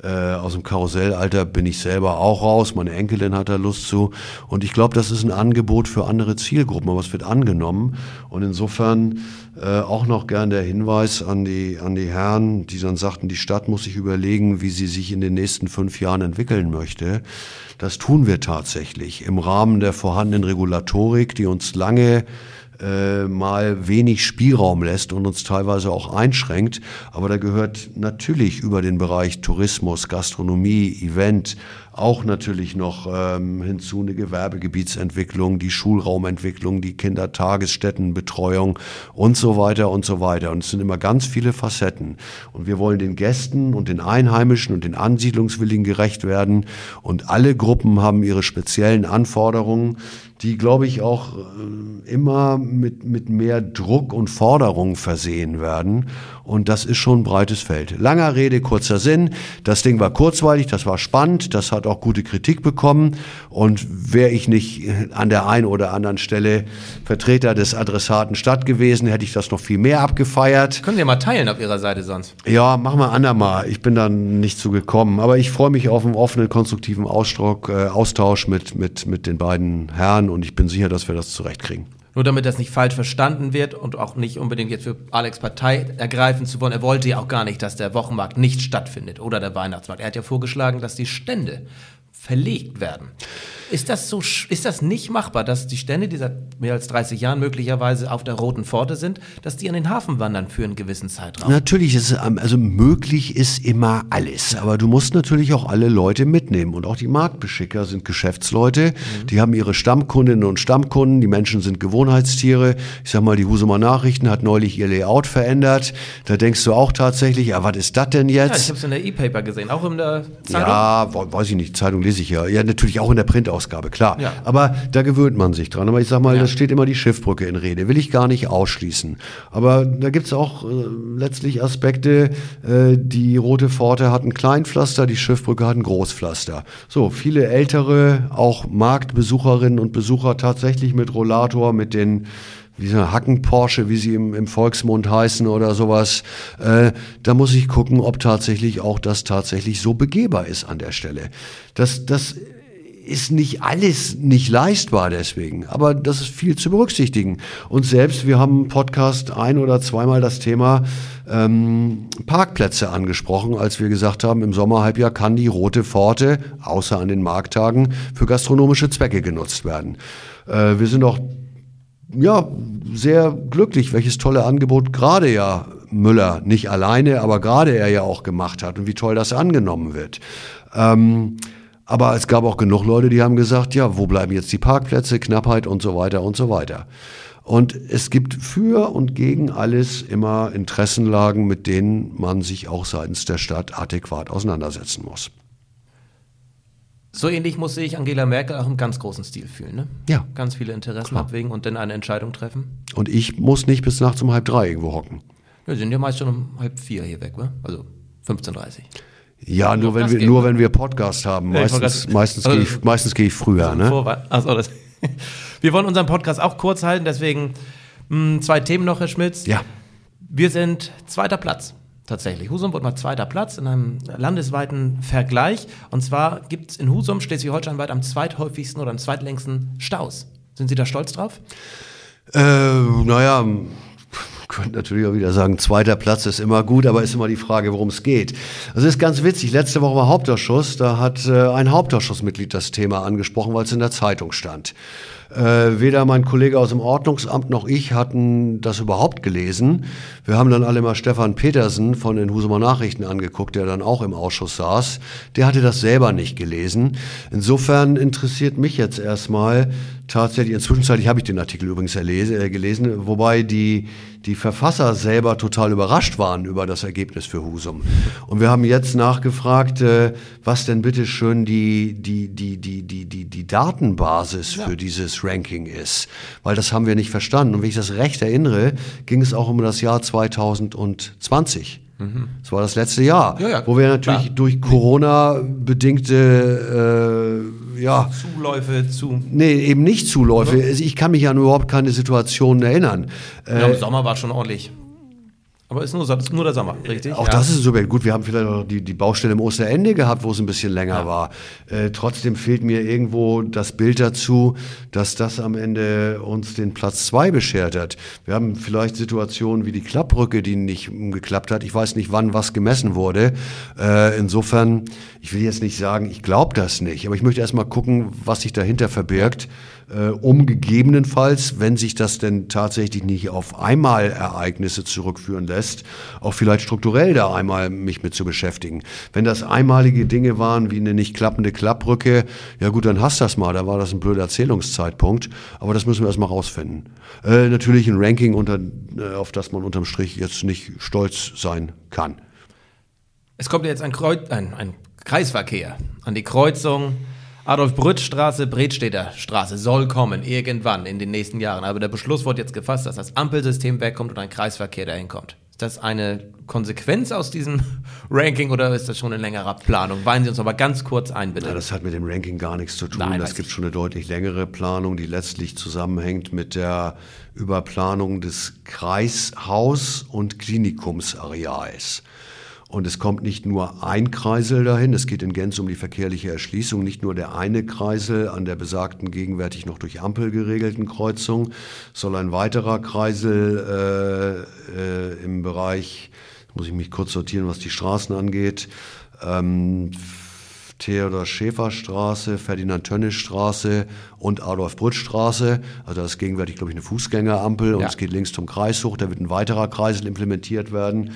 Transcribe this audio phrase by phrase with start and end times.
[0.04, 2.76] äh, aus dem Karussellalter bin ich selber auch raus.
[2.76, 4.12] Meine Enkelin hat da Lust zu.
[4.48, 7.98] Und ich glaube, das ist ein Angebot für andere Zielgruppen, aber es wird angenommen.
[8.30, 9.20] Und insofern
[9.62, 13.36] äh, auch noch gern der Hinweis an die, an die Herren, die dann sagten, die
[13.36, 17.22] Stadt muss sich überlegen, wie sie sich in den nächsten fünf Jahren entwickeln möchte.
[17.78, 22.26] Das tun wir tatsächlich im Rahmen der vorhandenen Regulatorik, die uns lange
[22.82, 26.82] äh, mal wenig Spielraum lässt und uns teilweise auch einschränkt.
[27.12, 31.58] Aber da gehört natürlich über den Bereich Tourismus, Gastronomie, Event,
[32.02, 38.80] auch natürlich noch ähm, hinzu eine Gewerbegebietsentwicklung, die Schulraumentwicklung, die Kindertagesstättenbetreuung
[39.14, 40.52] und so weiter und so weiter.
[40.52, 42.18] Und es sind immer ganz viele Facetten.
[42.52, 46.66] Und wir wollen den Gästen und den Einheimischen und den Ansiedlungswilligen gerecht werden.
[47.02, 49.98] Und alle Gruppen haben ihre speziellen Anforderungen
[50.42, 56.08] die, glaube ich, auch äh, immer mit, mit mehr Druck und Forderungen versehen werden.
[56.44, 58.00] Und das ist schon ein breites Feld.
[58.00, 59.32] Langer Rede, kurzer Sinn.
[59.64, 63.18] Das Ding war kurzweilig, das war spannend, das hat auch gute Kritik bekommen.
[63.50, 66.66] Und wäre ich nicht an der einen oder anderen Stelle
[67.06, 70.84] Vertreter des Adressaten Stadt gewesen, hätte ich das noch viel mehr abgefeiert.
[70.84, 72.36] Können Sie ja mal teilen auf Ihrer Seite sonst.
[72.48, 73.68] Ja, machen wir andermal.
[73.68, 75.20] Ich bin dann nicht zu gekommen.
[75.20, 79.38] Aber ich freue mich auf einen offenen, konstruktiven Ausdruck, äh, Austausch mit, mit, mit den
[79.38, 82.01] beiden Herren und ich bin sicher, dass wir das zurechtkriegen.
[82.14, 85.86] Nur damit das nicht falsch verstanden wird und auch nicht unbedingt jetzt für Alex Partei
[85.98, 86.74] ergreifen zu wollen.
[86.74, 90.02] Er wollte ja auch gar nicht, dass der Wochenmarkt nicht stattfindet oder der Weihnachtsmarkt.
[90.02, 91.66] Er hat ja vorgeschlagen, dass die Stände
[92.12, 93.12] verlegt werden.
[93.72, 97.22] Ist das so, ist das nicht machbar, dass die Stände, die seit mehr als 30
[97.22, 100.76] Jahren möglicherweise auf der Roten Pforte sind, dass die an den Hafen wandern für einen
[100.76, 101.50] gewissen Zeitraum?
[101.50, 106.26] Natürlich ist ähm, also möglich ist immer alles, aber du musst natürlich auch alle Leute
[106.26, 109.28] mitnehmen und auch die Marktbeschicker sind Geschäftsleute, mhm.
[109.28, 112.76] die haben ihre Stammkundinnen und Stammkunden, die Menschen sind Gewohnheitstiere.
[113.06, 115.94] Ich sag mal, die Husumer Nachrichten hat neulich ihr Layout verändert.
[116.26, 118.52] Da denkst du auch tatsächlich, ja, was ist das denn jetzt?
[118.52, 120.68] Ja, ich habe es in der E-Paper gesehen, auch in der Zeitung.
[120.68, 122.46] Ja, weiß ich nicht, Zeitung lese ich ja.
[122.48, 123.61] Ja, natürlich auch in der Printausgabe.
[123.62, 124.20] Ausgabe, klar.
[124.20, 124.34] Ja.
[124.44, 125.88] Aber da gewöhnt man sich dran.
[125.88, 126.42] Aber ich sag mal, ja.
[126.42, 127.88] da steht immer die Schiffbrücke in Rede.
[127.88, 129.18] Will ich gar nicht ausschließen.
[129.52, 130.68] Aber da gibt es auch äh,
[131.16, 132.32] letztlich Aspekte.
[132.64, 136.64] Äh, die Rote Pforte hat ein Kleinpflaster, die Schiffbrücke hat ein Großpflaster.
[136.90, 142.26] So, viele ältere, auch Marktbesucherinnen und Besucher tatsächlich mit Rollator, mit den
[142.78, 146.24] wie so Hacken-Porsche, wie sie im, im, Volksmund heißen oder sowas.
[146.58, 150.92] Äh, da muss ich gucken, ob tatsächlich auch das tatsächlich so begehbar ist an der
[150.92, 151.30] Stelle.
[151.76, 152.36] Das, das
[153.06, 157.38] ist nicht alles nicht leistbar deswegen, aber das ist viel zu berücksichtigen.
[157.70, 160.84] Und selbst, wir haben im Podcast ein oder zweimal das Thema
[161.30, 167.08] ähm, Parkplätze angesprochen, als wir gesagt haben, im Sommerhalbjahr kann die Rote Pforte, außer an
[167.08, 169.98] den Markttagen, für gastronomische Zwecke genutzt werden.
[170.48, 171.20] Äh, wir sind auch
[172.14, 172.48] ja,
[172.94, 178.24] sehr glücklich, welches tolle Angebot gerade ja Müller, nicht alleine, aber gerade er ja auch
[178.24, 180.20] gemacht hat und wie toll das angenommen wird.
[180.74, 181.38] Ähm,
[181.92, 185.20] aber es gab auch genug Leute, die haben gesagt, ja, wo bleiben jetzt die Parkplätze,
[185.20, 186.88] Knappheit und so weiter und so weiter.
[187.44, 193.26] Und es gibt für und gegen alles immer Interessenlagen, mit denen man sich auch seitens
[193.26, 195.32] der Stadt adäquat auseinandersetzen muss.
[197.12, 199.76] So ähnlich muss sich Angela Merkel auch im ganz großen Stil fühlen.
[199.76, 199.88] Ne?
[200.08, 200.26] Ja.
[200.34, 201.24] Ganz viele Interessen Klar.
[201.24, 202.86] abwägen und dann eine Entscheidung treffen.
[202.96, 205.22] Und ich muss nicht bis nachts um halb drei irgendwo hocken.
[205.66, 207.52] Wir sind ja meist schon um halb vier hier weg, wa?
[207.64, 207.86] also
[208.28, 208.72] 15.30 Uhr.
[209.46, 210.50] Ja, nur wenn, wir, geht, nur ne?
[210.50, 211.50] wenn wir Podcast haben.
[211.50, 213.76] Meistens, meistens, also- gehe ich, meistens gehe ich früher.
[213.76, 213.88] Ne?
[213.88, 214.32] Vorwand.
[214.32, 214.70] Achso, das.
[215.62, 217.54] Wir wollen unseren Podcast auch kurz halten, deswegen
[218.10, 219.46] mh, zwei Themen noch, Herr Schmitz.
[219.46, 219.62] Ja.
[220.20, 221.74] Wir sind zweiter Platz.
[222.08, 222.50] Tatsächlich.
[222.50, 225.68] Husum wurde mal zweiter Platz in einem landesweiten Vergleich.
[225.92, 230.28] Und zwar gibt es in Husum Schleswig-Holstein weit am zweithäufigsten oder am zweitlängsten Staus.
[230.56, 231.40] Sind Sie da stolz drauf?
[232.34, 233.46] Äh, naja,
[234.52, 237.72] könnte natürlich auch wieder sagen, zweiter Platz ist immer gut, aber ist immer die Frage,
[237.74, 238.34] worum es geht.
[238.76, 239.52] Also ist ganz witzig.
[239.52, 243.80] Letzte Woche war Hauptausschuss, da hat äh, ein Hauptausschussmitglied das Thema angesprochen, weil es in
[243.80, 244.76] der Zeitung stand.
[245.36, 249.86] Äh, weder mein Kollege aus dem Ordnungsamt noch ich hatten das überhaupt gelesen.
[250.26, 254.02] Wir haben dann alle mal Stefan Petersen von den Husumer Nachrichten angeguckt, der dann auch
[254.02, 255.00] im Ausschuss saß.
[255.38, 256.98] Der hatte das selber nicht gelesen.
[257.32, 259.70] Insofern interessiert mich jetzt erstmal
[260.12, 263.88] tatsächlich, inzwischen habe ich den Artikel übrigens erlese, äh, gelesen, wobei die,
[264.26, 267.82] die Verfasser selber total überrascht waren über das Ergebnis für Husum.
[268.28, 270.14] Und wir haben jetzt nachgefragt, äh,
[270.44, 275.66] was denn bitte schön die, die, die, die, die, die, die Datenbasis für dieses Ranking
[275.66, 276.08] ist.
[276.44, 277.56] Weil das haben wir nicht verstanden.
[277.56, 278.74] Und wenn ich das recht erinnere,
[279.06, 281.80] ging es auch um das Jahr 2020.
[282.42, 284.36] Das war das letzte Jahr, Ja, ja, wo wir natürlich klar.
[284.36, 287.44] durch Corona bedingte,
[287.78, 289.22] äh, ja, Zuläufe zu.
[289.30, 290.64] Nee, eben nicht Zuläufe.
[290.64, 293.06] Also Ich kann mich an überhaupt keine Situationen erinnern.
[293.48, 294.72] Ja, Im Sommer war schon ordentlich.
[295.72, 297.14] Aber ist nur, ist nur der Sommer, richtig?
[297.14, 297.32] Auch Ja.
[297.32, 298.04] das ist so gut.
[298.04, 301.06] Wir haben vielleicht auch die, die Baustelle im Osterende gehabt, wo es ein bisschen länger
[301.06, 301.30] war.
[301.70, 304.58] Äh, trotzdem fehlt mir irgendwo das Bild dazu,
[304.92, 307.96] dass das am Ende uns den Platz zwei beschert hat.
[308.26, 311.64] Wir haben vielleicht Situationen wie die Klappbrücke, die nicht geklappt hat.
[311.64, 313.32] Ich weiß nicht, wann was gemessen wurde.
[313.80, 314.84] Äh, insofern,
[315.22, 318.10] ich will jetzt nicht sagen, ich glaube das nicht, aber ich möchte erst mal gucken,
[318.26, 319.48] was sich dahinter verbirgt.
[319.94, 325.84] Äh, um gegebenenfalls, wenn sich das denn tatsächlich nicht auf einmal Ereignisse zurückführen lässt,
[326.22, 328.84] auch vielleicht strukturell da einmal mich mit zu beschäftigen.
[329.12, 332.24] Wenn das einmalige Dinge waren wie eine nicht klappende Klappbrücke,
[332.62, 336.04] ja gut, dann hast das mal, da war das ein blöder Erzählungszeitpunkt, aber das müssen
[336.04, 336.86] wir erstmal rausfinden.
[337.26, 338.60] Äh, natürlich ein Ranking, unter,
[338.98, 342.22] äh, auf das man unterm Strich jetzt nicht stolz sein kann.
[343.38, 344.74] Es kommt jetzt ein, Kreuz, ein, ein
[345.04, 346.94] Kreisverkehr an die Kreuzung
[347.44, 351.64] Adolf-Brütt-Straße, Bredstädter Straße soll kommen, irgendwann in den nächsten Jahren.
[351.64, 355.38] Aber der Beschluss wurde jetzt gefasst, dass das Ampelsystem wegkommt und ein Kreisverkehr dahin kommt.
[355.50, 357.62] Ist das eine Konsequenz aus diesem
[358.12, 360.06] Ranking oder ist das schon eine längere Planung?
[360.06, 361.48] Weinen Sie uns aber ganz kurz ein, bitte.
[361.48, 363.00] Ja, das hat mit dem Ranking gar nichts zu tun.
[363.00, 366.96] Nein, das weiß gibt schon eine deutlich längere Planung, die letztlich zusammenhängt mit der
[367.34, 372.04] Überplanung des Kreishaus- und Klinikumsareals.
[372.72, 376.32] Und es kommt nicht nur ein Kreisel dahin, es geht in Gänze um die verkehrliche
[376.32, 381.52] Erschließung, nicht nur der eine Kreisel an der besagten gegenwärtig noch durch Ampel geregelten Kreuzung,
[381.92, 386.12] sondern ein weiterer Kreisel äh, äh, im Bereich,
[386.54, 388.70] muss ich mich kurz sortieren, was die Straßen angeht,
[389.22, 389.92] ähm,
[390.80, 393.86] Theodor Schäfer Straße, Ferdinand Tönnies Straße
[394.22, 395.60] und Adolf Brütt Straße.
[395.86, 397.88] Also das ist gegenwärtig, glaube ich, eine Fußgängerampel und Ja.
[397.88, 398.98] es geht links zum Kreis hoch.
[398.98, 401.12] Da wird ein weiterer Kreisel implementiert werden.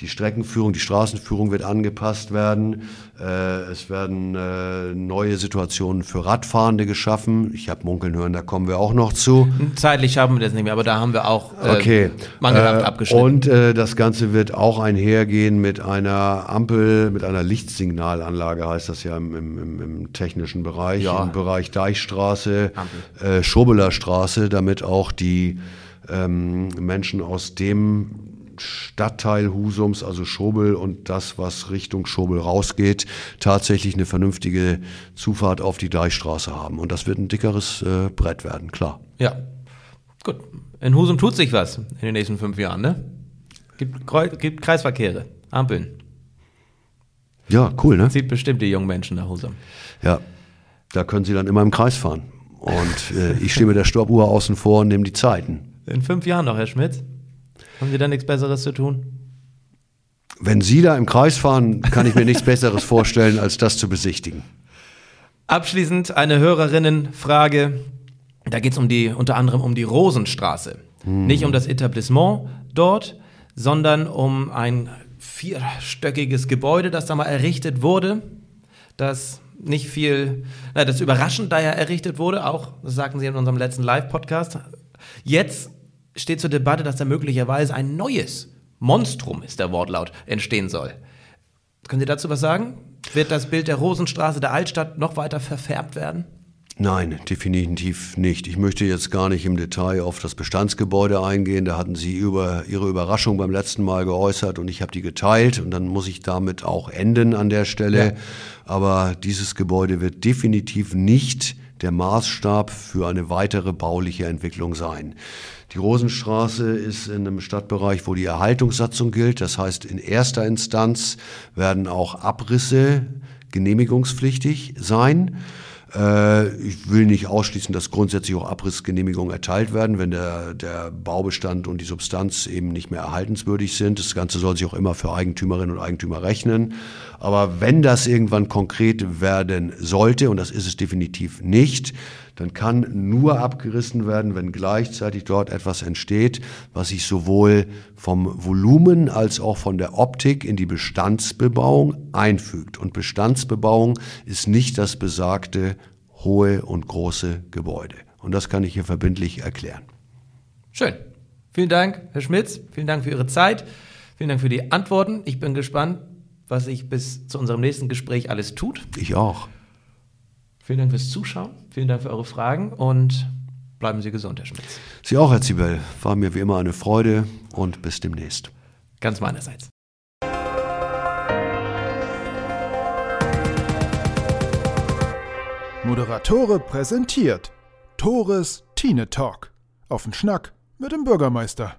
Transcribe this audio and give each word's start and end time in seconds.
Die 0.00 0.06
Streckenführung, 0.08 0.72
die 0.72 0.78
Straßenführung 0.78 1.50
wird 1.50 1.62
angepasst 1.64 2.32
werden. 2.32 2.82
Äh, 3.20 3.62
es 3.72 3.90
werden 3.90 4.36
äh, 4.36 4.94
neue 4.94 5.36
Situationen 5.38 6.04
für 6.04 6.24
Radfahrende 6.24 6.86
geschaffen. 6.86 7.50
Ich 7.52 7.68
habe 7.68 7.80
munkeln 7.84 8.14
hören, 8.14 8.32
da 8.32 8.42
kommen 8.42 8.68
wir 8.68 8.78
auch 8.78 8.92
noch 8.92 9.12
zu. 9.12 9.48
Zeitlich 9.74 10.12
schaffen 10.12 10.36
wir 10.38 10.40
das 10.46 10.52
nicht 10.54 10.62
mehr, 10.62 10.72
aber 10.72 10.84
da 10.84 11.00
haben 11.00 11.12
wir 11.12 11.26
auch 11.26 11.52
äh, 11.60 11.70
Okay. 11.70 12.10
mangelhaft 12.38 12.82
Äh, 12.82 12.84
abgeschnitten. 12.84 13.24
Und 13.24 13.46
äh, 13.48 13.74
das 13.74 13.96
Ganze 13.96 14.32
wird 14.32 14.54
auch 14.54 14.78
einhergehen 14.78 15.60
mit 15.60 15.80
einer 15.80 16.44
Ampel, 16.48 17.10
mit 17.10 17.24
einer 17.24 17.42
Lichtsignalanlage, 17.42 18.68
heißt 18.68 18.88
das 18.88 19.02
ja 19.02 19.16
im, 19.16 19.34
im, 19.34 19.58
im, 19.58 19.80
im 19.82 20.12
technischen 20.12 20.62
Bereich, 20.62 21.02
Ja. 21.02 21.24
im 21.24 21.32
Bereich 21.32 21.72
Deichstraße, 21.72 22.47
äh, 22.48 23.42
Schobeler 23.42 23.90
Straße, 23.90 24.48
damit 24.48 24.82
auch 24.82 25.12
die 25.12 25.58
ähm, 26.08 26.68
Menschen 26.68 27.20
aus 27.20 27.54
dem 27.54 28.28
Stadtteil 28.60 29.52
Husums, 29.52 30.02
also 30.02 30.24
Schobel 30.24 30.74
und 30.74 31.08
das, 31.08 31.38
was 31.38 31.70
Richtung 31.70 32.06
Schobel 32.06 32.40
rausgeht, 32.40 33.06
tatsächlich 33.40 33.94
eine 33.94 34.06
vernünftige 34.06 34.80
Zufahrt 35.14 35.60
auf 35.60 35.78
die 35.78 35.90
Deichstraße 35.90 36.54
haben. 36.54 36.78
Und 36.78 36.92
das 36.92 37.06
wird 37.06 37.18
ein 37.18 37.28
dickeres 37.28 37.82
äh, 37.82 38.10
Brett 38.10 38.44
werden, 38.44 38.72
klar. 38.72 39.00
Ja, 39.18 39.36
gut. 40.24 40.36
In 40.80 40.94
Husum 40.94 41.18
tut 41.18 41.34
sich 41.34 41.52
was 41.52 41.78
in 41.78 41.86
den 42.02 42.12
nächsten 42.12 42.38
fünf 42.38 42.58
Jahren, 42.58 42.80
ne? 42.80 43.04
Gibt, 43.78 44.06
Kreu 44.06 44.28
gibt 44.28 44.62
Kreisverkehre, 44.62 45.26
Ampeln. 45.50 46.02
Ja, 47.48 47.72
cool, 47.82 47.96
ne? 47.96 48.10
Sieht 48.10 48.28
bestimmt 48.28 48.60
die 48.60 48.70
jungen 48.70 48.86
Menschen 48.86 49.16
nach 49.16 49.28
Husum. 49.28 49.54
Ja, 50.02 50.20
da 50.92 51.04
können 51.04 51.24
Sie 51.24 51.32
dann 51.32 51.46
immer 51.46 51.62
im 51.62 51.70
Kreis 51.70 51.96
fahren. 51.96 52.22
Und 52.58 53.16
äh, 53.16 53.34
ich 53.38 53.54
stehe 53.54 53.66
mit 53.66 53.76
der 53.76 53.84
Stoppuhr 53.84 54.28
außen 54.28 54.56
vor 54.56 54.80
und 54.80 54.88
nehme 54.88 55.04
die 55.04 55.12
Zeiten. 55.12 55.80
In 55.86 56.02
fünf 56.02 56.26
Jahren 56.26 56.44
noch, 56.44 56.56
Herr 56.56 56.66
Schmidt. 56.66 57.02
Haben 57.80 57.90
Sie 57.90 57.98
da 57.98 58.08
nichts 58.08 58.26
Besseres 58.26 58.62
zu 58.62 58.72
tun? 58.72 59.06
Wenn 60.40 60.60
Sie 60.60 60.82
da 60.82 60.96
im 60.96 61.06
Kreis 61.06 61.36
fahren, 61.36 61.80
kann 61.80 62.06
ich 62.06 62.14
mir 62.14 62.24
nichts 62.24 62.42
Besseres 62.42 62.84
vorstellen, 62.84 63.38
als 63.38 63.58
das 63.58 63.76
zu 63.76 63.88
besichtigen. 63.88 64.42
Abschließend 65.46 66.16
eine 66.16 66.38
Hörerinnenfrage. 66.38 67.80
Da 68.44 68.60
geht 68.60 68.72
es 68.72 68.78
um 68.78 68.88
die, 68.88 69.08
unter 69.08 69.36
anderem 69.36 69.60
um 69.60 69.74
die 69.74 69.82
Rosenstraße. 69.82 70.78
Hm. 71.04 71.26
Nicht 71.26 71.44
um 71.44 71.52
das 71.52 71.66
Etablissement 71.66 72.48
dort, 72.74 73.16
sondern 73.54 74.06
um 74.06 74.50
ein 74.50 74.90
vierstöckiges 75.18 76.48
Gebäude, 76.48 76.90
das 76.90 77.06
da 77.06 77.14
mal 77.14 77.24
errichtet 77.24 77.82
wurde, 77.82 78.22
das 78.96 79.40
nicht 79.58 79.88
viel, 79.88 80.44
na, 80.74 80.84
das 80.84 81.00
überraschend 81.00 81.52
da 81.52 81.60
ja 81.60 81.70
errichtet 81.70 82.18
wurde, 82.18 82.46
auch, 82.46 82.72
das 82.82 82.94
sagten 82.94 83.20
Sie 83.20 83.26
in 83.26 83.36
unserem 83.36 83.58
letzten 83.58 83.82
Live-Podcast. 83.82 84.58
Jetzt 85.24 85.70
steht 86.16 86.40
zur 86.40 86.50
Debatte, 86.50 86.82
dass 86.82 86.96
da 86.96 87.04
möglicherweise 87.04 87.74
ein 87.74 87.96
neues 87.96 88.52
Monstrum, 88.78 89.42
ist 89.42 89.58
der 89.58 89.72
Wortlaut, 89.72 90.12
entstehen 90.26 90.68
soll. 90.68 90.94
Können 91.88 92.00
Sie 92.00 92.06
dazu 92.06 92.28
was 92.28 92.40
sagen? 92.40 92.78
Wird 93.12 93.30
das 93.30 93.46
Bild 93.46 93.68
der 93.68 93.76
Rosenstraße 93.76 94.40
der 94.40 94.52
Altstadt 94.52 94.98
noch 94.98 95.16
weiter 95.16 95.40
verfärbt 95.40 95.96
werden? 95.96 96.24
Nein, 96.80 97.18
definitiv 97.28 98.16
nicht. 98.16 98.46
Ich 98.46 98.56
möchte 98.56 98.84
jetzt 98.84 99.10
gar 99.10 99.28
nicht 99.28 99.44
im 99.44 99.56
Detail 99.56 100.00
auf 100.02 100.20
das 100.20 100.36
Bestandsgebäude 100.36 101.20
eingehen. 101.20 101.64
Da 101.64 101.76
hatten 101.76 101.96
Sie 101.96 102.16
über 102.16 102.66
Ihre 102.68 102.88
Überraschung 102.88 103.36
beim 103.36 103.50
letzten 103.50 103.82
Mal 103.82 104.04
geäußert 104.04 104.60
und 104.60 104.68
ich 104.68 104.80
habe 104.80 104.92
die 104.92 105.02
geteilt 105.02 105.58
und 105.58 105.72
dann 105.72 105.88
muss 105.88 106.06
ich 106.06 106.20
damit 106.20 106.62
auch 106.62 106.88
enden 106.88 107.34
an 107.34 107.50
der 107.50 107.64
Stelle. 107.64 108.06
Ja. 108.06 108.12
Aber 108.64 109.16
dieses 109.20 109.56
Gebäude 109.56 110.00
wird 110.00 110.24
definitiv 110.24 110.94
nicht 110.94 111.56
der 111.80 111.90
Maßstab 111.90 112.70
für 112.70 113.08
eine 113.08 113.28
weitere 113.28 113.72
bauliche 113.72 114.26
Entwicklung 114.26 114.76
sein. 114.76 115.16
Die 115.72 115.78
Rosenstraße 115.78 116.70
ist 116.70 117.08
in 117.08 117.26
einem 117.26 117.40
Stadtbereich, 117.40 118.06
wo 118.06 118.14
die 118.14 118.24
Erhaltungssatzung 118.24 119.10
gilt. 119.10 119.40
Das 119.40 119.58
heißt, 119.58 119.84
in 119.84 119.98
erster 119.98 120.46
Instanz 120.46 121.16
werden 121.56 121.88
auch 121.88 122.22
Abrisse 122.22 123.06
genehmigungspflichtig 123.50 124.74
sein. 124.78 125.38
Äh, 125.94 126.48
ich 126.56 126.90
will 126.90 127.06
nicht 127.06 127.26
ausschließen, 127.26 127.72
dass 127.72 127.90
grundsätzlich 127.90 128.36
auch 128.36 128.48
Abrissgenehmigungen 128.48 129.32
erteilt 129.32 129.72
werden, 129.72 129.98
wenn 129.98 130.10
der, 130.10 130.54
der 130.54 130.90
Baubestand 130.90 131.66
und 131.66 131.80
die 131.80 131.84
Substanz 131.84 132.46
eben 132.46 132.68
nicht 132.68 132.90
mehr 132.90 133.00
erhaltenswürdig 133.00 133.76
sind. 133.76 133.98
Das 133.98 134.14
Ganze 134.14 134.38
soll 134.38 134.56
sich 134.56 134.66
auch 134.66 134.74
immer 134.74 134.94
für 134.94 135.12
Eigentümerinnen 135.12 135.76
und 135.76 135.82
Eigentümer 135.82 136.22
rechnen. 136.22 136.74
Aber 137.18 137.60
wenn 137.60 137.82
das 137.82 138.06
irgendwann 138.06 138.48
konkret 138.48 139.20
werden 139.20 139.72
sollte, 139.78 140.30
und 140.30 140.36
das 140.36 140.50
ist 140.50 140.66
es 140.66 140.76
definitiv 140.76 141.42
nicht, 141.42 141.94
dann 142.38 142.52
kann 142.52 142.86
nur 142.92 143.40
abgerissen 143.40 144.06
werden, 144.06 144.36
wenn 144.36 144.52
gleichzeitig 144.52 145.24
dort 145.24 145.50
etwas 145.50 145.82
entsteht, 145.82 146.40
was 146.72 146.90
sich 146.90 147.04
sowohl 147.04 147.66
vom 147.96 148.44
Volumen 148.44 149.08
als 149.08 149.40
auch 149.40 149.56
von 149.56 149.76
der 149.76 149.98
Optik 149.98 150.44
in 150.44 150.54
die 150.54 150.64
Bestandsbebauung 150.64 151.96
einfügt. 152.12 152.78
Und 152.78 152.92
Bestandsbebauung 152.92 153.98
ist 154.24 154.46
nicht 154.46 154.78
das 154.78 154.96
besagte 154.96 155.76
hohe 156.12 156.64
und 156.64 156.86
große 156.86 157.42
Gebäude. 157.50 157.96
Und 158.18 158.30
das 158.30 158.48
kann 158.48 158.62
ich 158.62 158.72
hier 158.72 158.84
verbindlich 158.84 159.40
erklären. 159.40 159.82
Schön. 160.70 160.94
Vielen 161.52 161.68
Dank, 161.68 162.02
Herr 162.12 162.20
Schmitz. 162.20 162.60
Vielen 162.70 162.86
Dank 162.86 163.02
für 163.02 163.10
Ihre 163.10 163.26
Zeit. 163.26 163.64
Vielen 164.16 164.28
Dank 164.28 164.40
für 164.40 164.48
die 164.48 164.70
Antworten. 164.70 165.22
Ich 165.24 165.40
bin 165.40 165.54
gespannt, 165.54 165.98
was 166.46 166.66
sich 166.66 166.88
bis 166.88 167.26
zu 167.26 167.36
unserem 167.36 167.60
nächsten 167.60 167.88
Gespräch 167.88 168.30
alles 168.30 168.54
tut. 168.54 168.80
Ich 168.96 169.16
auch. 169.16 169.48
Vielen 170.68 170.80
Dank 170.80 170.90
fürs 170.90 171.08
Zuschauen, 171.08 171.52
vielen 171.70 171.88
Dank 171.88 172.02
für 172.02 172.10
eure 172.10 172.26
Fragen 172.26 172.74
und 172.74 173.26
bleiben 173.78 174.02
Sie 174.02 174.10
gesund, 174.10 174.38
Herr 174.38 174.44
Schmitz. 174.44 174.78
Sie 175.02 175.16
auch, 175.16 175.32
Herr 175.32 175.40
Zibel. 175.40 175.80
War 176.02 176.14
mir 176.14 176.34
wie 176.34 176.40
immer 176.40 176.58
eine 176.58 176.74
Freude 176.74 177.26
und 177.54 177.80
bis 177.80 178.00
demnächst. 178.00 178.50
Ganz 179.00 179.22
meinerseits. 179.22 179.70
Moderatore 185.84 186.60
präsentiert 186.60 187.50
Tores 187.96 188.64
Tine 188.74 189.08
Talk. 189.08 189.54
Auf 189.88 190.02
den 190.02 190.12
Schnack 190.12 190.52
mit 190.76 190.92
dem 190.92 191.04
Bürgermeister. 191.04 191.76